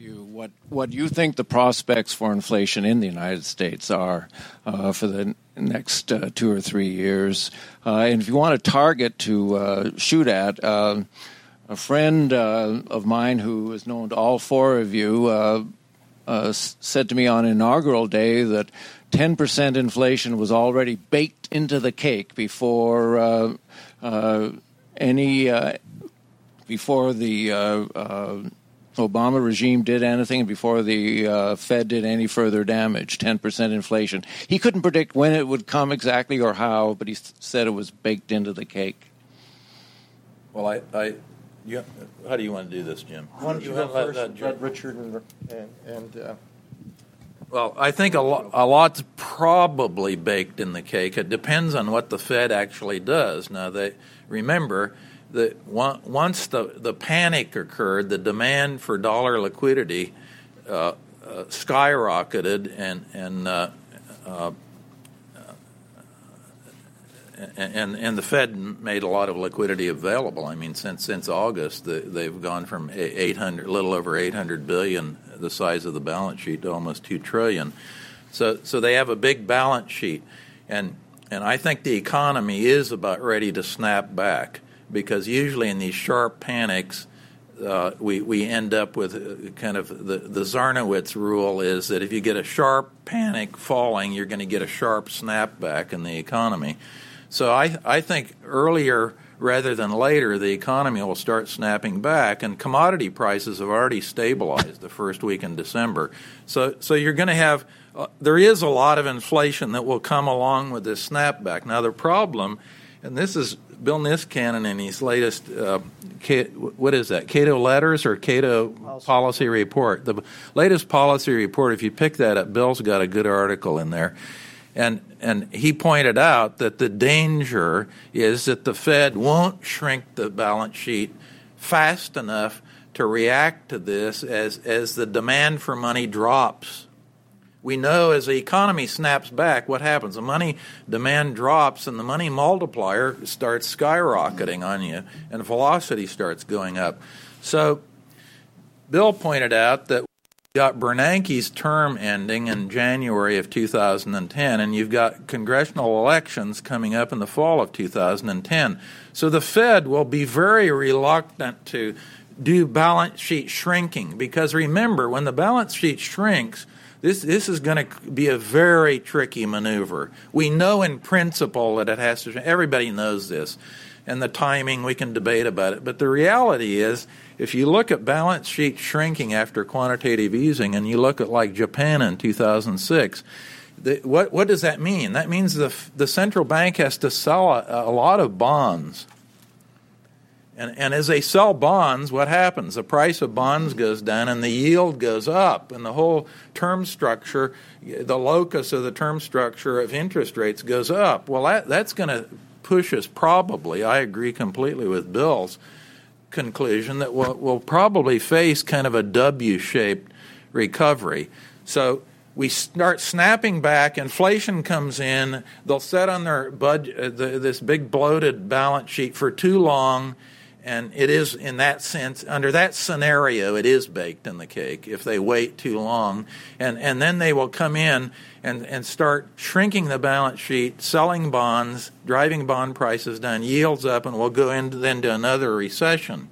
[0.10, 4.28] You what what you think the prospects for inflation in the United States are
[4.66, 7.52] uh, for the next uh, two or three years,
[7.86, 10.64] uh, and if you want a target to uh, shoot at.
[10.64, 11.04] Uh,
[11.68, 15.28] a friend uh, of mine who is known to all four of you
[16.52, 18.72] said to me on inaugural day that
[19.12, 23.56] 10% inflation was already baked into the cake before
[24.98, 25.52] any
[26.68, 27.52] before the
[29.00, 34.24] Obama regime did anything before the uh, Fed did any further damage, 10% inflation.
[34.48, 37.92] He couldn't predict when it would come exactly or how, but he said it was
[37.92, 39.08] baked into the cake.
[40.54, 41.16] Well, I, I
[41.66, 41.84] you,
[42.28, 43.28] how do you want to do this, Jim?
[43.34, 46.34] Why don't you, you go first, let, let Richard and, and, and uh...
[47.50, 51.18] well, I think a, lo- a lot's probably baked in the cake.
[51.18, 53.50] It depends on what the Fed actually does.
[53.50, 53.94] Now, they
[54.28, 54.96] remember
[55.32, 60.14] the once the the panic occurred, the demand for dollar liquidity
[60.68, 60.94] uh,
[61.26, 63.70] uh, skyrocketed, and and uh,
[64.26, 64.52] uh
[67.56, 70.46] and and the Fed made a lot of liquidity available.
[70.46, 75.18] I mean, since since August, the, they've gone from 800, a little over 800 billion,
[75.38, 77.72] the size of the balance sheet, to almost two trillion.
[78.32, 80.24] So so they have a big balance sheet,
[80.68, 80.96] and
[81.32, 84.62] and I think the economy is about ready to snap back
[84.92, 87.08] because usually in these sharp panics,
[87.66, 92.02] uh, we, we end up with uh, kind of the, the Zarnowitz rule is that
[92.02, 96.04] if you get a sharp panic falling, you're going to get a sharp snapback in
[96.04, 96.78] the economy.
[97.30, 102.60] So I, I think earlier rather than later, the economy will start snapping back, and
[102.60, 106.12] commodity prices have already stabilized the first week in December.
[106.46, 107.66] So, so you're going to have
[107.96, 111.66] uh, there is a lot of inflation that will come along with this snapback.
[111.66, 112.60] Now, the problem,
[113.04, 118.16] and this is Bill Niskanen in his latest, uh, what is that, Cato Letters or
[118.16, 119.06] Cato Policy.
[119.06, 120.06] Policy Report?
[120.06, 120.22] The
[120.54, 124.16] latest policy report, if you pick that up, Bill's got a good article in there.
[124.76, 130.30] And, and he pointed out that the danger is that the Fed won't shrink the
[130.30, 131.16] balance sheet
[131.56, 132.62] fast enough
[132.94, 136.88] to react to this as, as the demand for money drops
[137.62, 140.16] we know as the economy snaps back, what happens?
[140.16, 140.58] The money
[140.90, 147.02] demand drops and the money multiplier starts skyrocketing on you, and velocity starts going up.
[147.42, 147.82] So,
[148.90, 150.08] Bill pointed out that we
[150.56, 157.12] got Bernanke's term ending in January of 2010, and you've got congressional elections coming up
[157.12, 158.80] in the fall of 2010.
[159.14, 161.94] So the Fed will be very reluctant to
[162.42, 166.66] do balance sheet shrinking because remember, when the balance sheet shrinks,
[167.02, 170.12] this, this is going to be a very tricky maneuver.
[170.34, 173.58] We know in principle that it has to, everybody knows this.
[174.06, 175.84] And the timing, we can debate about it.
[175.84, 180.88] But the reality is, if you look at balance sheet shrinking after quantitative easing and
[180.88, 183.24] you look at like Japan in 2006,
[183.78, 185.14] the, what, what does that mean?
[185.14, 189.06] That means the, the central bank has to sell a, a lot of bonds
[190.60, 192.76] and, and as they sell bonds, what happens?
[192.76, 196.86] The price of bonds goes down and the yield goes up, and the whole term
[196.86, 201.30] structure, the locus of the term structure of interest rates goes up.
[201.30, 202.28] Well, that, that's going to
[202.62, 205.58] push us probably, I agree completely with Bill's
[206.30, 210.12] conclusion, that we'll, we'll probably face kind of a W shaped
[210.52, 211.30] recovery.
[211.64, 212.02] So
[212.36, 217.90] we start snapping back, inflation comes in, they'll set on their budget, the, this big
[217.90, 220.18] bloated balance sheet for too long
[220.64, 224.88] and it is in that sense under that scenario it is baked in the cake
[224.88, 226.26] if they wait too long.
[226.60, 228.12] And and then they will come in
[228.44, 234.06] and and start shrinking the balance sheet selling bonds driving bond prices down yields up
[234.06, 236.30] and we'll go into then to another recession.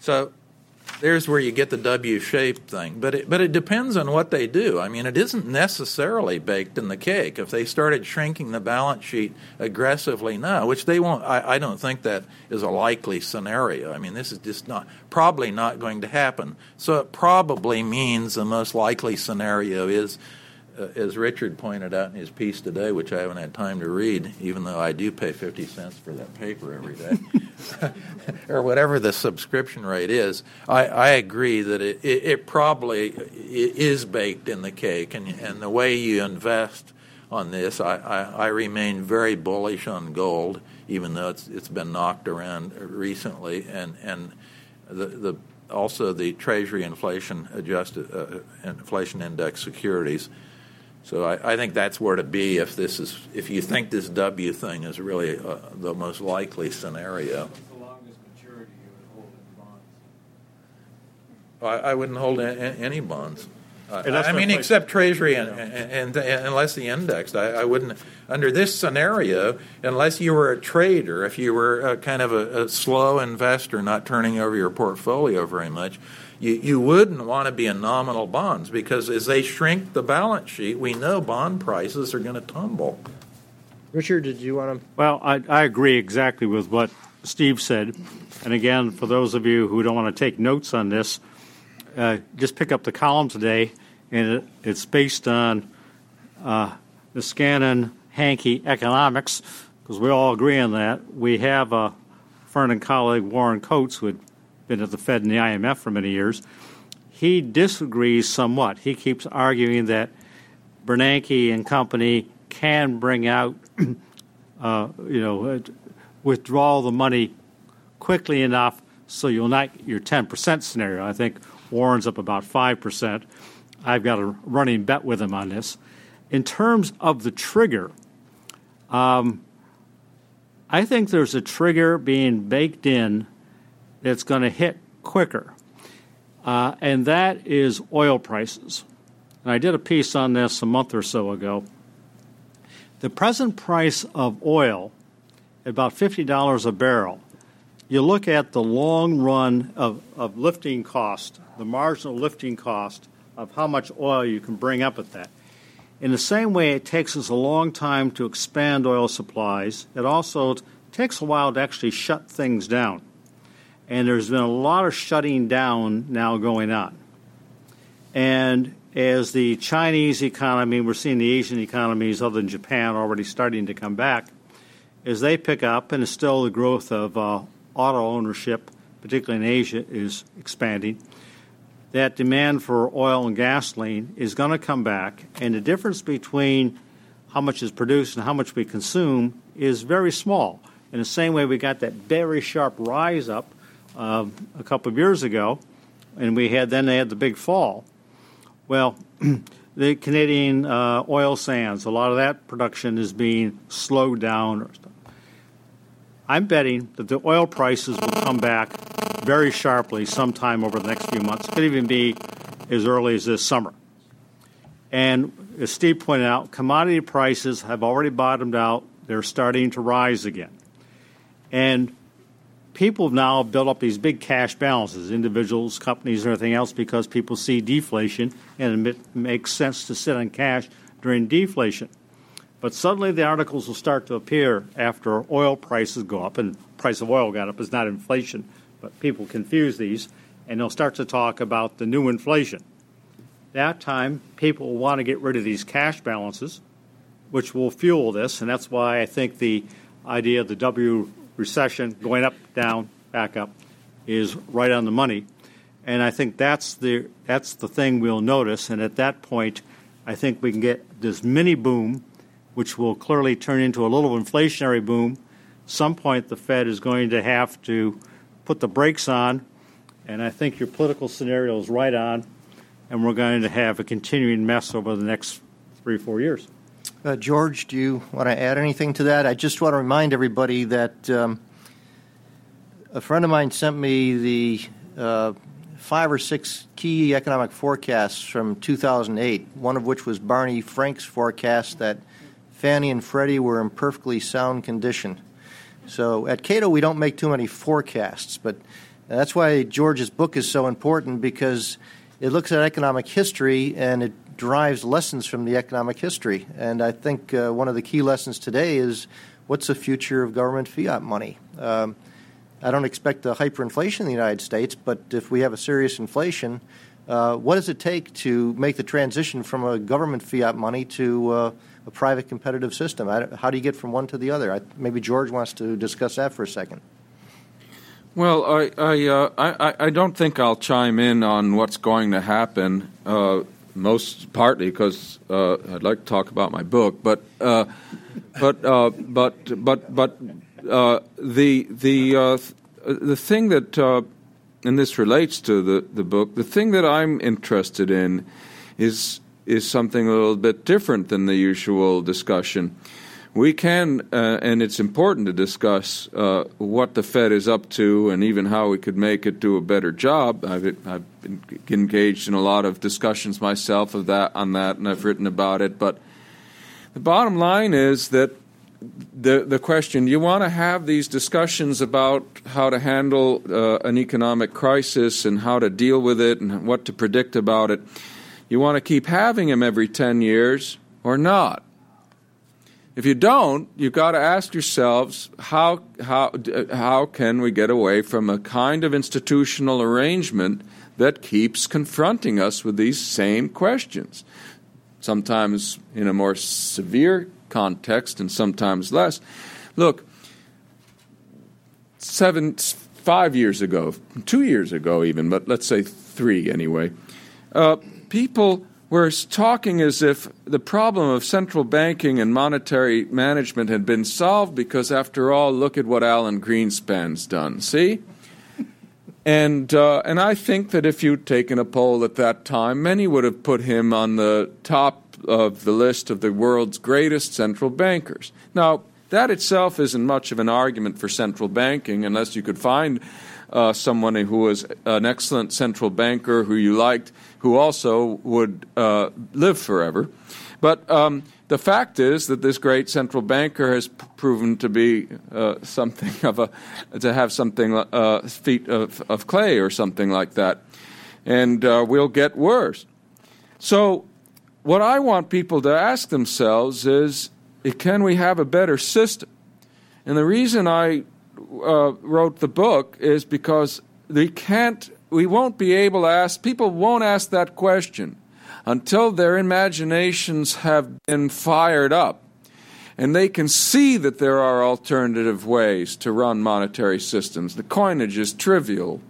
[0.00, 0.32] So
[1.00, 3.00] there's where you get the W shaped thing.
[3.00, 4.80] But it, but it depends on what they do.
[4.80, 7.38] I mean, it isn't necessarily baked in the cake.
[7.38, 11.80] If they started shrinking the balance sheet aggressively now, which they won't, I, I don't
[11.80, 13.92] think that is a likely scenario.
[13.92, 16.56] I mean, this is just not probably not going to happen.
[16.76, 20.18] So it probably means the most likely scenario is
[20.78, 23.88] uh, as Richard pointed out in his piece today, which I haven't had time to
[23.88, 27.18] read, even though I do pay 50 cents for that paper every day,
[28.48, 34.04] or whatever the subscription rate is, I, I agree that it, it, it, probably is
[34.04, 35.14] baked in the cake.
[35.14, 36.92] And, and the way you invest
[37.30, 41.92] on this, I, I, I remain very bullish on gold, even though it's, it's been
[41.92, 43.66] knocked around recently.
[43.68, 44.32] And, and
[44.88, 45.36] the, the
[45.70, 50.28] also the Treasury inflation adjusted uh, inflation index securities
[51.04, 54.08] so I, I, think that's where to be if this is if you think this
[54.08, 57.50] W thing is really uh, the most likely scenario.
[61.64, 63.48] I, I, wouldn't hold a, a, any bonds.
[63.90, 67.98] I mean, except Treasury and, and, and, and, unless the indexed, I, I, wouldn't.
[68.28, 72.64] Under this scenario, unless you were a trader, if you were a, kind of a,
[72.64, 76.00] a slow investor, not turning over your portfolio very much,
[76.40, 80.50] you, you wouldn't want to be in nominal bonds because as they shrink the balance
[80.50, 82.98] sheet, we know bond prices are going to tumble.
[83.92, 84.86] Richard, did you want to?
[84.96, 86.90] Well, I, I agree exactly with what
[87.22, 87.94] Steve said.
[88.44, 91.20] And again, for those of you who don't want to take notes on this,
[91.96, 93.72] uh, just pick up the column today,
[94.10, 95.70] and it, it's based on
[96.42, 96.74] uh,
[97.14, 99.42] Niskanen Hanke economics,
[99.82, 101.14] because we all agree on that.
[101.14, 101.94] We have a
[102.46, 104.18] friend and colleague, Warren Coats, who had
[104.68, 106.42] been at the Fed and the IMF for many years.
[107.10, 108.78] He disagrees somewhat.
[108.78, 110.10] He keeps arguing that
[110.84, 113.54] Bernanke and company can bring out,
[114.60, 115.58] uh, you know, uh,
[116.22, 117.34] withdraw the money
[117.98, 121.04] quickly enough so you'll not your 10% scenario.
[121.06, 121.38] I think
[121.74, 123.24] Warren's up about 5%.
[123.84, 125.76] I've got a running bet with him on this.
[126.30, 127.90] In terms of the trigger,
[128.88, 129.44] um,
[130.70, 133.26] I think there's a trigger being baked in
[134.02, 135.52] that's going to hit quicker,
[136.44, 138.84] uh, and that is oil prices.
[139.42, 141.64] And I did a piece on this a month or so ago.
[143.00, 144.92] The present price of oil,
[145.64, 147.20] about $50 a barrel,
[147.88, 153.54] you look at the long run of, of lifting cost, the marginal lifting cost of
[153.54, 155.30] how much oil you can bring up at that.
[156.00, 159.86] In the same way, it takes us a long time to expand oil supplies.
[159.94, 160.56] It also
[160.92, 163.02] takes a while to actually shut things down
[163.88, 166.96] and there's been a lot of shutting down now going on.
[168.14, 173.66] And as the Chinese economy, we're seeing the Asian economies, other than Japan, already starting
[173.66, 174.28] to come back,
[175.04, 177.42] as they pick up, and it's still the growth of uh,
[177.74, 178.70] auto ownership,
[179.02, 180.98] particularly in Asia, is expanding.
[181.92, 186.78] That demand for oil and gasoline is going to come back, and the difference between
[187.28, 190.60] how much is produced and how much we consume is very small.
[190.92, 193.46] In the same way, we got that very sharp rise up
[193.96, 194.26] uh,
[194.58, 195.58] a couple of years ago,
[196.16, 197.84] and we had then they had the big fall.
[198.68, 198.96] Well,
[199.76, 204.70] the Canadian uh, oil sands, a lot of that production is being slowed down.
[206.28, 208.72] I'm betting that the oil prices will come back
[209.24, 211.48] very sharply sometime over the next few months.
[211.48, 212.16] It could even be
[212.70, 213.74] as early as this summer.
[214.90, 218.84] And as Steve pointed out, commodity prices have already bottomed out.
[219.06, 220.50] They're starting to rise again.
[221.52, 221.94] And
[222.72, 227.06] people have now built up these big cash balances, individuals, companies, and everything else, because
[227.06, 230.68] people see deflation and it makes sense to sit on cash
[231.02, 231.88] during deflation.
[232.60, 237.00] But suddenly the articles will start to appear after oil prices go up, and price
[237.00, 238.48] of oil got up is not inflation,
[238.80, 240.08] but people confuse these,
[240.48, 242.62] and they'll start to talk about the new inflation.
[243.52, 246.60] That time, people will want to get rid of these cash balances,
[247.30, 249.64] which will fuel this, and that's why I think the
[250.06, 253.50] idea of the W recession going up, down, back up
[254.06, 255.26] is right on the money.
[255.86, 258.70] And I think that's the that's the thing we'll notice.
[258.70, 259.62] And at that point,
[260.06, 262.04] I think we can get this mini boom
[262.54, 265.18] which will clearly turn into a little inflationary boom.
[265.66, 267.98] Some point the Fed is going to have to
[268.44, 269.44] put the brakes on,
[270.06, 272.24] and I think your political scenario is right on,
[272.90, 275.40] and we're going to have a continuing mess over the next
[275.82, 276.46] three or four years.
[277.04, 279.26] Uh, George, do you want to add anything to that?
[279.26, 281.40] I just want to remind everybody that um,
[282.92, 284.60] a friend of mine sent me the
[284.96, 285.32] uh,
[285.76, 291.78] five or six key economic forecasts from 2008, one of which was Barney Frank's forecast
[291.78, 291.98] that–
[292.54, 295.20] Fannie and Freddie were in perfectly sound condition.
[295.86, 298.56] So at Cato, we don't make too many forecasts, but
[299.08, 301.76] that's why George's book is so important because
[302.20, 306.46] it looks at economic history and it derives lessons from the economic history.
[306.56, 309.08] And I think uh, one of the key lessons today is
[309.46, 311.38] what's the future of government fiat money?
[311.58, 311.96] Um,
[312.62, 315.98] I don't expect a hyperinflation in the United States, but if we have a serious
[315.98, 316.62] inflation,
[317.08, 321.30] uh, what does it take to make the transition from a government fiat money to
[321.30, 321.50] uh,
[321.86, 323.08] a private competitive system.
[323.36, 324.52] how do you get from one to the other?
[324.52, 326.80] I, maybe George wants to discuss that for a second.
[328.14, 332.20] Well, I I, uh, I, I don't think I'll chime in on what's going to
[332.20, 332.90] happen.
[333.04, 333.42] Uh,
[333.74, 337.64] most partly because uh, I'd like to talk about my book, but uh,
[338.40, 340.18] but uh, but but but
[340.70, 342.40] uh, the the
[342.86, 343.76] the thing that
[344.64, 346.36] and this relates to the the book.
[346.36, 348.24] The thing that I'm interested in
[348.78, 352.74] is is something a little bit different than the usual discussion.
[353.34, 358.10] We can, uh, and it's important to discuss uh, what the Fed is up to
[358.10, 360.44] and even how we could make it do a better job.
[360.44, 364.88] I've, I've been engaged in a lot of discussions myself of that on that, and
[364.88, 365.80] I've written about it.
[365.80, 365.98] But
[366.94, 368.30] the bottom line is that
[369.12, 373.98] the the question: You want to have these discussions about how to handle uh, an
[373.98, 377.80] economic crisis and how to deal with it and what to predict about it
[378.48, 381.62] you want to keep having him every 10 years or not?
[382.96, 386.32] If you don't, you've got to ask yourselves how, how,
[386.72, 390.62] how can we get away from a kind of institutional arrangement
[390.96, 394.24] that keeps confronting us with these same questions?
[395.00, 399.20] Sometimes in a more severe context and sometimes less.
[399.74, 400.06] Look,
[401.98, 403.94] seven, five years ago,
[404.24, 406.92] two years ago even, but let's say three anyway,
[407.54, 407.76] uh,
[408.14, 414.04] people were talking as if the problem of central banking and monetary management had been
[414.04, 417.60] solved because, after all, look at what Alan Greenspan's done.
[417.60, 417.98] See?
[419.24, 423.08] And, uh, and I think that if you'd taken a poll at that time, many
[423.08, 427.70] would have put him on the top of the list of the world's greatest central
[427.70, 428.30] bankers.
[428.54, 433.00] Now, that itself isn't much of an argument for central banking unless you could find
[433.50, 439.10] uh, someone who was an excellent central banker who you liked who also would uh,
[439.32, 440.08] live forever.
[440.60, 445.08] But um, the fact is that this great central banker has p- proven to be
[445.30, 446.50] uh, something of a
[446.98, 450.62] to have something uh, feet of, of clay or something like that,
[451.26, 452.86] and uh, will get worse.
[453.58, 454.06] So,
[454.62, 457.28] what I want people to ask themselves is,
[457.78, 459.28] can we have a better system?
[460.06, 461.04] And the reason I
[461.38, 466.70] uh, wrote the book is because we can't we won't be able to ask, people
[466.70, 468.16] won't ask that question.
[468.66, 472.22] until their imaginations have been fired up
[472.96, 477.56] and they can see that there are alternative ways to run monetary systems.
[477.56, 479.00] The coinage is trivial,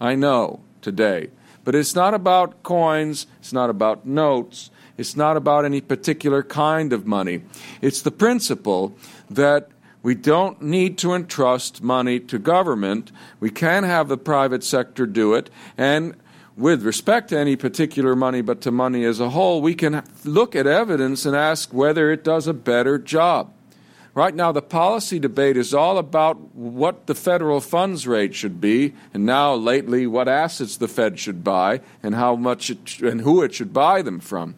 [0.00, 1.30] I know, today.
[1.62, 6.92] But it's not about coins, it's not about notes, it's not about any particular kind
[6.92, 7.42] of money.
[7.80, 8.96] It's the principle
[9.28, 9.68] that
[10.04, 13.10] we don't need to entrust money to government.
[13.40, 15.48] We can have the private sector do it.
[15.78, 16.14] And
[16.58, 20.54] with respect to any particular money, but to money as a whole, we can look
[20.54, 23.50] at evidence and ask whether it does a better job.
[24.12, 28.92] Right now, the policy debate is all about what the federal funds rate should be,
[29.14, 33.42] and now lately, what assets the Fed should buy and how much it, and who
[33.42, 34.54] it should buy them from.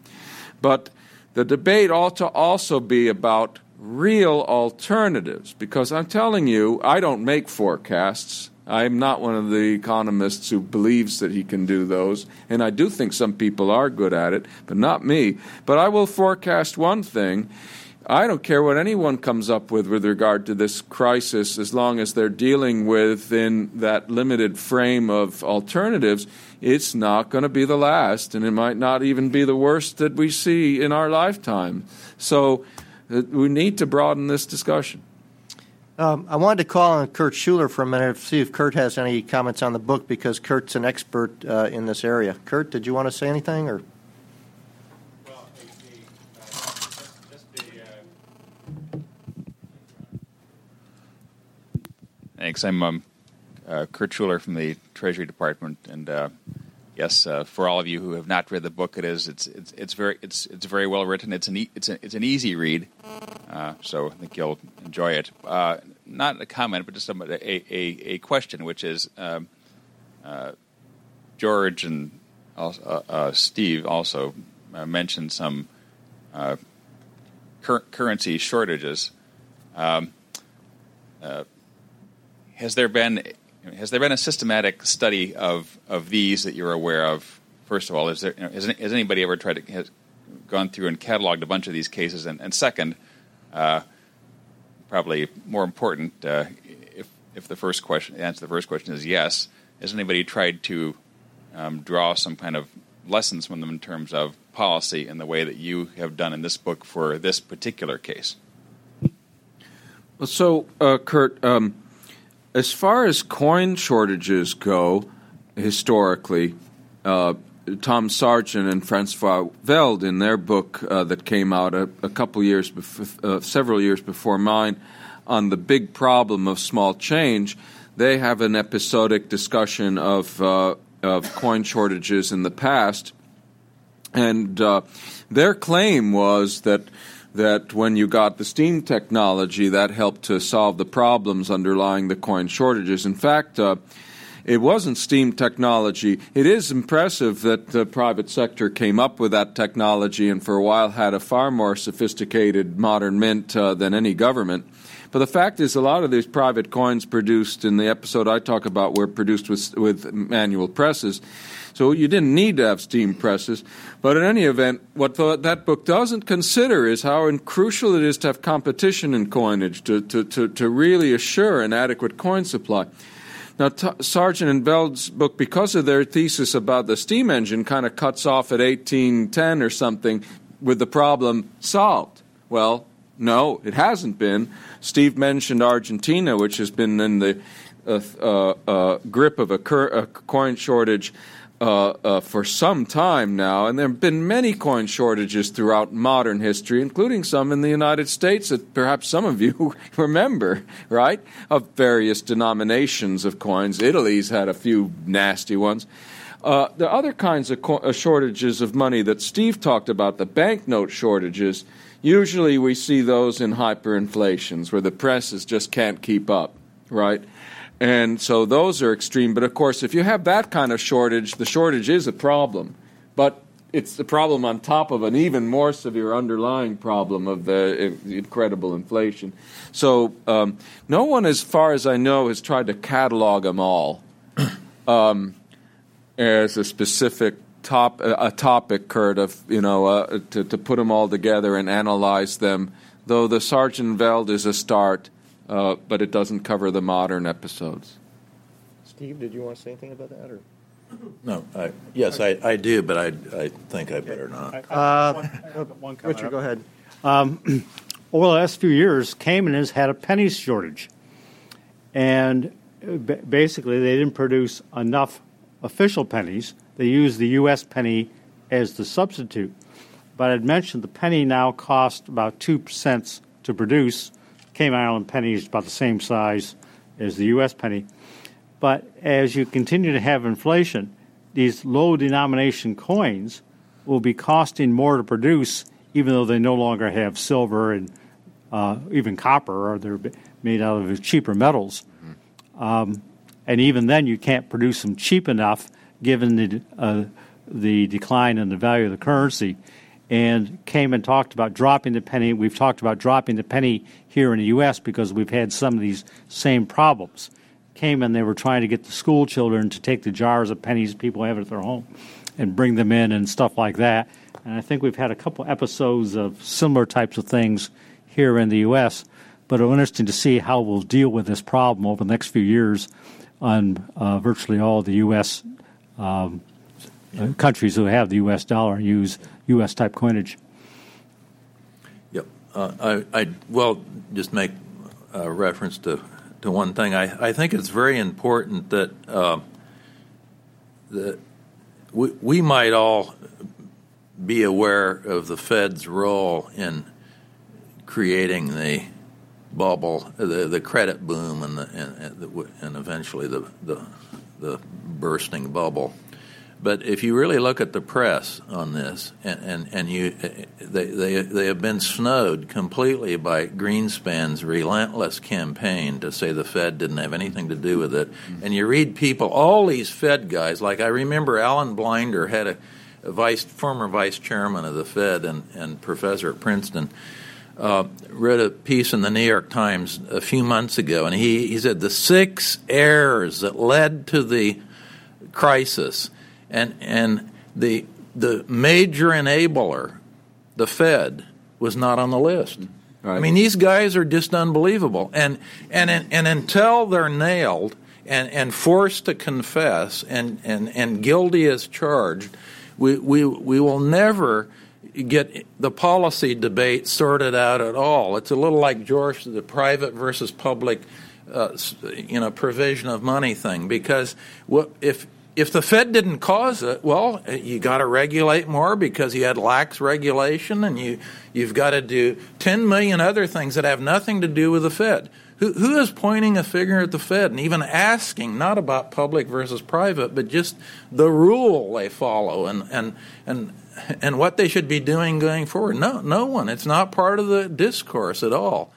[0.60, 0.90] But
[1.35, 7.24] the debate ought to also be about real alternatives because I'm telling you, I don't
[7.24, 8.51] make forecasts.
[8.66, 12.70] I'm not one of the economists who believes that he can do those, and I
[12.70, 15.39] do think some people are good at it, but not me.
[15.66, 17.48] But I will forecast one thing.
[18.09, 21.98] I don't care what anyone comes up with with regard to this crisis as long
[21.98, 26.27] as they're dealing within that limited frame of alternatives.
[26.61, 29.98] It's not going to be the last, and it might not even be the worst
[29.98, 31.85] that we see in our lifetime.
[32.16, 32.65] So
[33.09, 35.03] we need to broaden this discussion.
[35.99, 38.74] Um, I wanted to call on Kurt Schuler for a minute to see if Kurt
[38.74, 42.37] has any comments on the book because Kurt's an expert uh, in this area.
[42.45, 43.83] Kurt, did you want to say anything or?
[52.37, 52.62] Thanks.
[52.62, 53.03] I'm um,
[53.66, 56.28] uh, Kurt Schuler from the Treasury Department, and uh,
[56.97, 59.47] yes, uh, for all of you who have not read the book, it is it's
[59.47, 61.32] it's, it's very it's it's very well written.
[61.32, 62.89] It's an e- it's a, it's an easy read,
[63.51, 65.31] uh, so I think you'll enjoy it.
[65.44, 69.48] Uh, not a comment, but just a a, a question, which is um,
[70.24, 70.52] uh,
[71.39, 72.10] George and
[72.56, 72.73] uh,
[73.09, 74.35] uh, Steve also
[74.86, 75.68] mentioned some
[77.62, 79.10] cur- currency shortages.
[79.77, 80.12] Um,
[82.55, 83.23] has there been
[83.75, 87.41] has there been a systematic study of, of these that you're aware of?
[87.67, 89.91] First of all, is there, has, has anybody ever tried to has
[90.47, 92.27] gone through and cataloged a bunch of these cases?
[92.27, 92.95] And, and second,
[93.53, 93.81] uh,
[94.89, 96.45] probably more important, uh,
[96.95, 99.49] if if the first question answer the first question is yes,
[99.81, 100.95] has anybody tried to
[101.55, 102.69] um, draw some kind of
[103.09, 106.43] lessons from them in terms of policy in the way that you have done in
[106.43, 108.37] this book for this particular case?
[110.25, 111.45] So uh, Kurt.
[111.45, 111.75] Um,
[112.57, 115.05] as far as coin shortages go,
[115.57, 116.55] historically,
[117.05, 117.35] uh,
[117.83, 122.43] Tom Sargent and Francois Velde, in their book uh, that came out a, a couple
[122.43, 124.81] years, before, uh, several years before mine,
[125.27, 127.59] on the big problem of small change,
[127.95, 133.12] they have an episodic discussion of uh, of coin shortages in the past,
[134.15, 134.81] and uh,
[135.31, 136.83] their claim was that
[137.37, 142.17] that when you got the steam technology, that helped to solve the problems underlying the
[142.17, 143.07] coin shortages.
[143.07, 143.77] In fact, uh,
[144.45, 146.21] it wasn't steam technology.
[146.35, 150.63] It is impressive that the private sector came up with that technology and for a
[150.63, 154.65] while had a far more sophisticated modern mint uh, than any government.
[155.11, 158.39] But the fact is, a lot of these private coins produced in the episode I
[158.39, 161.21] talk about were produced with, with manual presses.
[161.77, 163.62] So you didn't need to have steam presses.
[164.01, 168.28] But in any event, what that book doesn't consider is how crucial it is to
[168.28, 172.86] have competition in coinage to, to, to, to really assure an adequate coin supply.
[173.59, 177.85] Now, T- Sargent and Velde's book, because of their thesis about the steam engine, kind
[177.85, 180.24] of cuts off at 1810 or something
[180.62, 182.23] with the problem solved.
[182.48, 182.86] Well,
[183.19, 184.51] no, it hasn't been.
[184.81, 187.39] Steve mentioned Argentina, which has been in the
[187.86, 191.12] uh, uh, uh, grip of a, cur- a coin shortage
[191.61, 196.41] uh, uh, for some time now, and there have been many coin shortages throughout modern
[196.41, 201.20] history, including some in the United States that perhaps some of you remember, right?
[201.49, 203.81] Of various denominations of coins.
[203.81, 205.87] Italy's had a few nasty ones.
[206.45, 210.27] Uh, the other kinds of co- uh, shortages of money that Steve talked about, the
[210.27, 211.65] banknote shortages,
[212.03, 216.55] usually we see those in hyperinflations where the presses just can't keep up,
[216.91, 217.24] right?
[217.81, 219.35] And so those are extreme.
[219.35, 222.74] But of course, if you have that kind of shortage, the shortage is a problem.
[223.15, 223.43] But
[223.73, 228.74] it's the problem on top of an even more severe underlying problem of the incredible
[228.74, 229.32] inflation.
[229.73, 230.57] So um,
[230.89, 234.03] no one, as far as I know, has tried to catalog them all
[234.89, 235.35] um,
[236.16, 240.90] as a specific top a topic, Kurt, of you know uh, to, to put them
[240.90, 242.73] all together and analyze them.
[243.07, 245.11] Though the Sargent Velde is a start
[245.48, 247.97] uh, but it doesn't cover the modern episodes.
[248.85, 250.31] Steve, did you want to say anything about that?
[250.31, 250.40] Or?
[251.24, 253.06] No, I, yes, I, I do, but I,
[253.36, 254.64] I think I better not.
[254.70, 255.14] Uh,
[255.81, 256.31] One comment Richard, up.
[256.31, 256.62] go ahead.
[258.12, 260.89] over the last few years, Cayman has had a penny shortage.
[261.94, 262.56] And
[262.86, 265.20] uh, basically, they didn't produce enough
[265.62, 266.55] official pennies.
[266.77, 267.62] They used the U.S.
[267.62, 268.10] penny
[268.51, 269.52] as the substitute.
[270.16, 274.12] But I'd mentioned the penny now costs about 2 cents to produce.
[274.57, 276.57] Cayman Island penny is about the same size
[276.99, 277.53] as the U.S.
[277.53, 277.85] penny.
[278.59, 280.97] But as you continue to have inflation,
[281.35, 283.43] these low denomination coins
[283.85, 287.93] will be costing more to produce, even though they no longer have silver and
[288.51, 290.01] uh, even copper, or they're
[290.43, 291.85] made out of cheaper metals.
[292.59, 293.03] Um,
[293.47, 295.69] and even then, you can't produce them cheap enough,
[296.03, 297.05] given the uh,
[297.47, 299.59] the decline in the value of the currency.
[300.09, 302.33] And Cayman talked about dropping the penny.
[302.33, 304.78] We've talked about dropping the penny here in the U.S.
[304.78, 307.31] because we've had some of these same problems.
[307.74, 310.95] Cayman they were trying to get the school children to take the jars of pennies
[310.95, 311.87] people have at their home
[312.39, 314.09] and bring them in and stuff like that.
[314.45, 317.70] And I think we've had a couple episodes of similar types of things
[318.07, 319.05] here in the U.S.
[319.49, 322.43] But be interesting to see how we'll deal with this problem over the next few
[322.43, 322.89] years
[323.41, 325.43] on uh, virtually all the U.S.
[325.99, 326.41] Um,
[327.39, 328.45] countries who have the U.S.
[328.45, 329.75] dollar use U.S.
[329.75, 330.39] type coinage.
[332.13, 332.27] Yep.
[332.55, 333.81] Uh, I, I well
[334.13, 334.51] just make
[335.13, 336.01] a reference to,
[336.43, 336.95] to one thing.
[336.95, 339.41] I, I think it's very important that uh,
[340.91, 341.19] that
[341.93, 343.15] we, we might all
[344.25, 346.85] be aware of the Fed's role in
[347.87, 348.85] creating the
[349.53, 353.85] bubble, the the credit boom, and the and, and eventually the, the
[354.41, 355.95] the bursting bubble.
[356.62, 360.11] But if you really look at the press on this, and, and, and you,
[360.59, 366.78] they, they, they have been snowed completely by Greenspan's relentless campaign to say the Fed
[366.78, 368.09] didn't have anything to do with it.
[368.43, 372.57] And you read people, all these Fed guys, like I remember Alan Blinder had a,
[373.03, 376.89] a vice, former vice chairman of the Fed and, and professor at Princeton,
[377.59, 381.47] uh, read a piece in the New York Times a few months ago, and he,
[381.49, 384.61] he said the six errors that led to the
[385.33, 386.11] crisis
[386.51, 389.98] and and the the major enabler,
[390.56, 391.27] the Fed,
[391.59, 392.60] was not on the list.
[393.02, 393.16] Right.
[393.16, 395.39] I mean, these guys are just unbelievable, and
[395.70, 401.66] and and until they're nailed and and forced to confess and and and guilty as
[401.68, 402.36] charged,
[402.78, 404.48] we we we will never
[405.02, 408.16] get the policy debate sorted out at all.
[408.16, 410.81] It's a little like George, the private versus public,
[411.32, 411.56] uh,
[411.94, 413.68] you know, provision of money thing.
[413.68, 414.16] Because
[414.47, 415.06] what if
[415.37, 419.37] if the Fed didn't cause it, well, you got to regulate more because you had
[419.37, 420.99] lax regulation, and you
[421.35, 424.71] you've got to do ten million other things that have nothing to do with the
[424.71, 425.11] Fed.
[425.39, 429.27] Who, who is pointing a finger at the Fed and even asking not about public
[429.27, 430.57] versus private, but just
[430.91, 432.97] the rule they follow and and
[433.27, 433.53] and
[434.01, 435.77] and what they should be doing going forward?
[435.77, 436.49] No, no one.
[436.49, 438.73] It's not part of the discourse at all.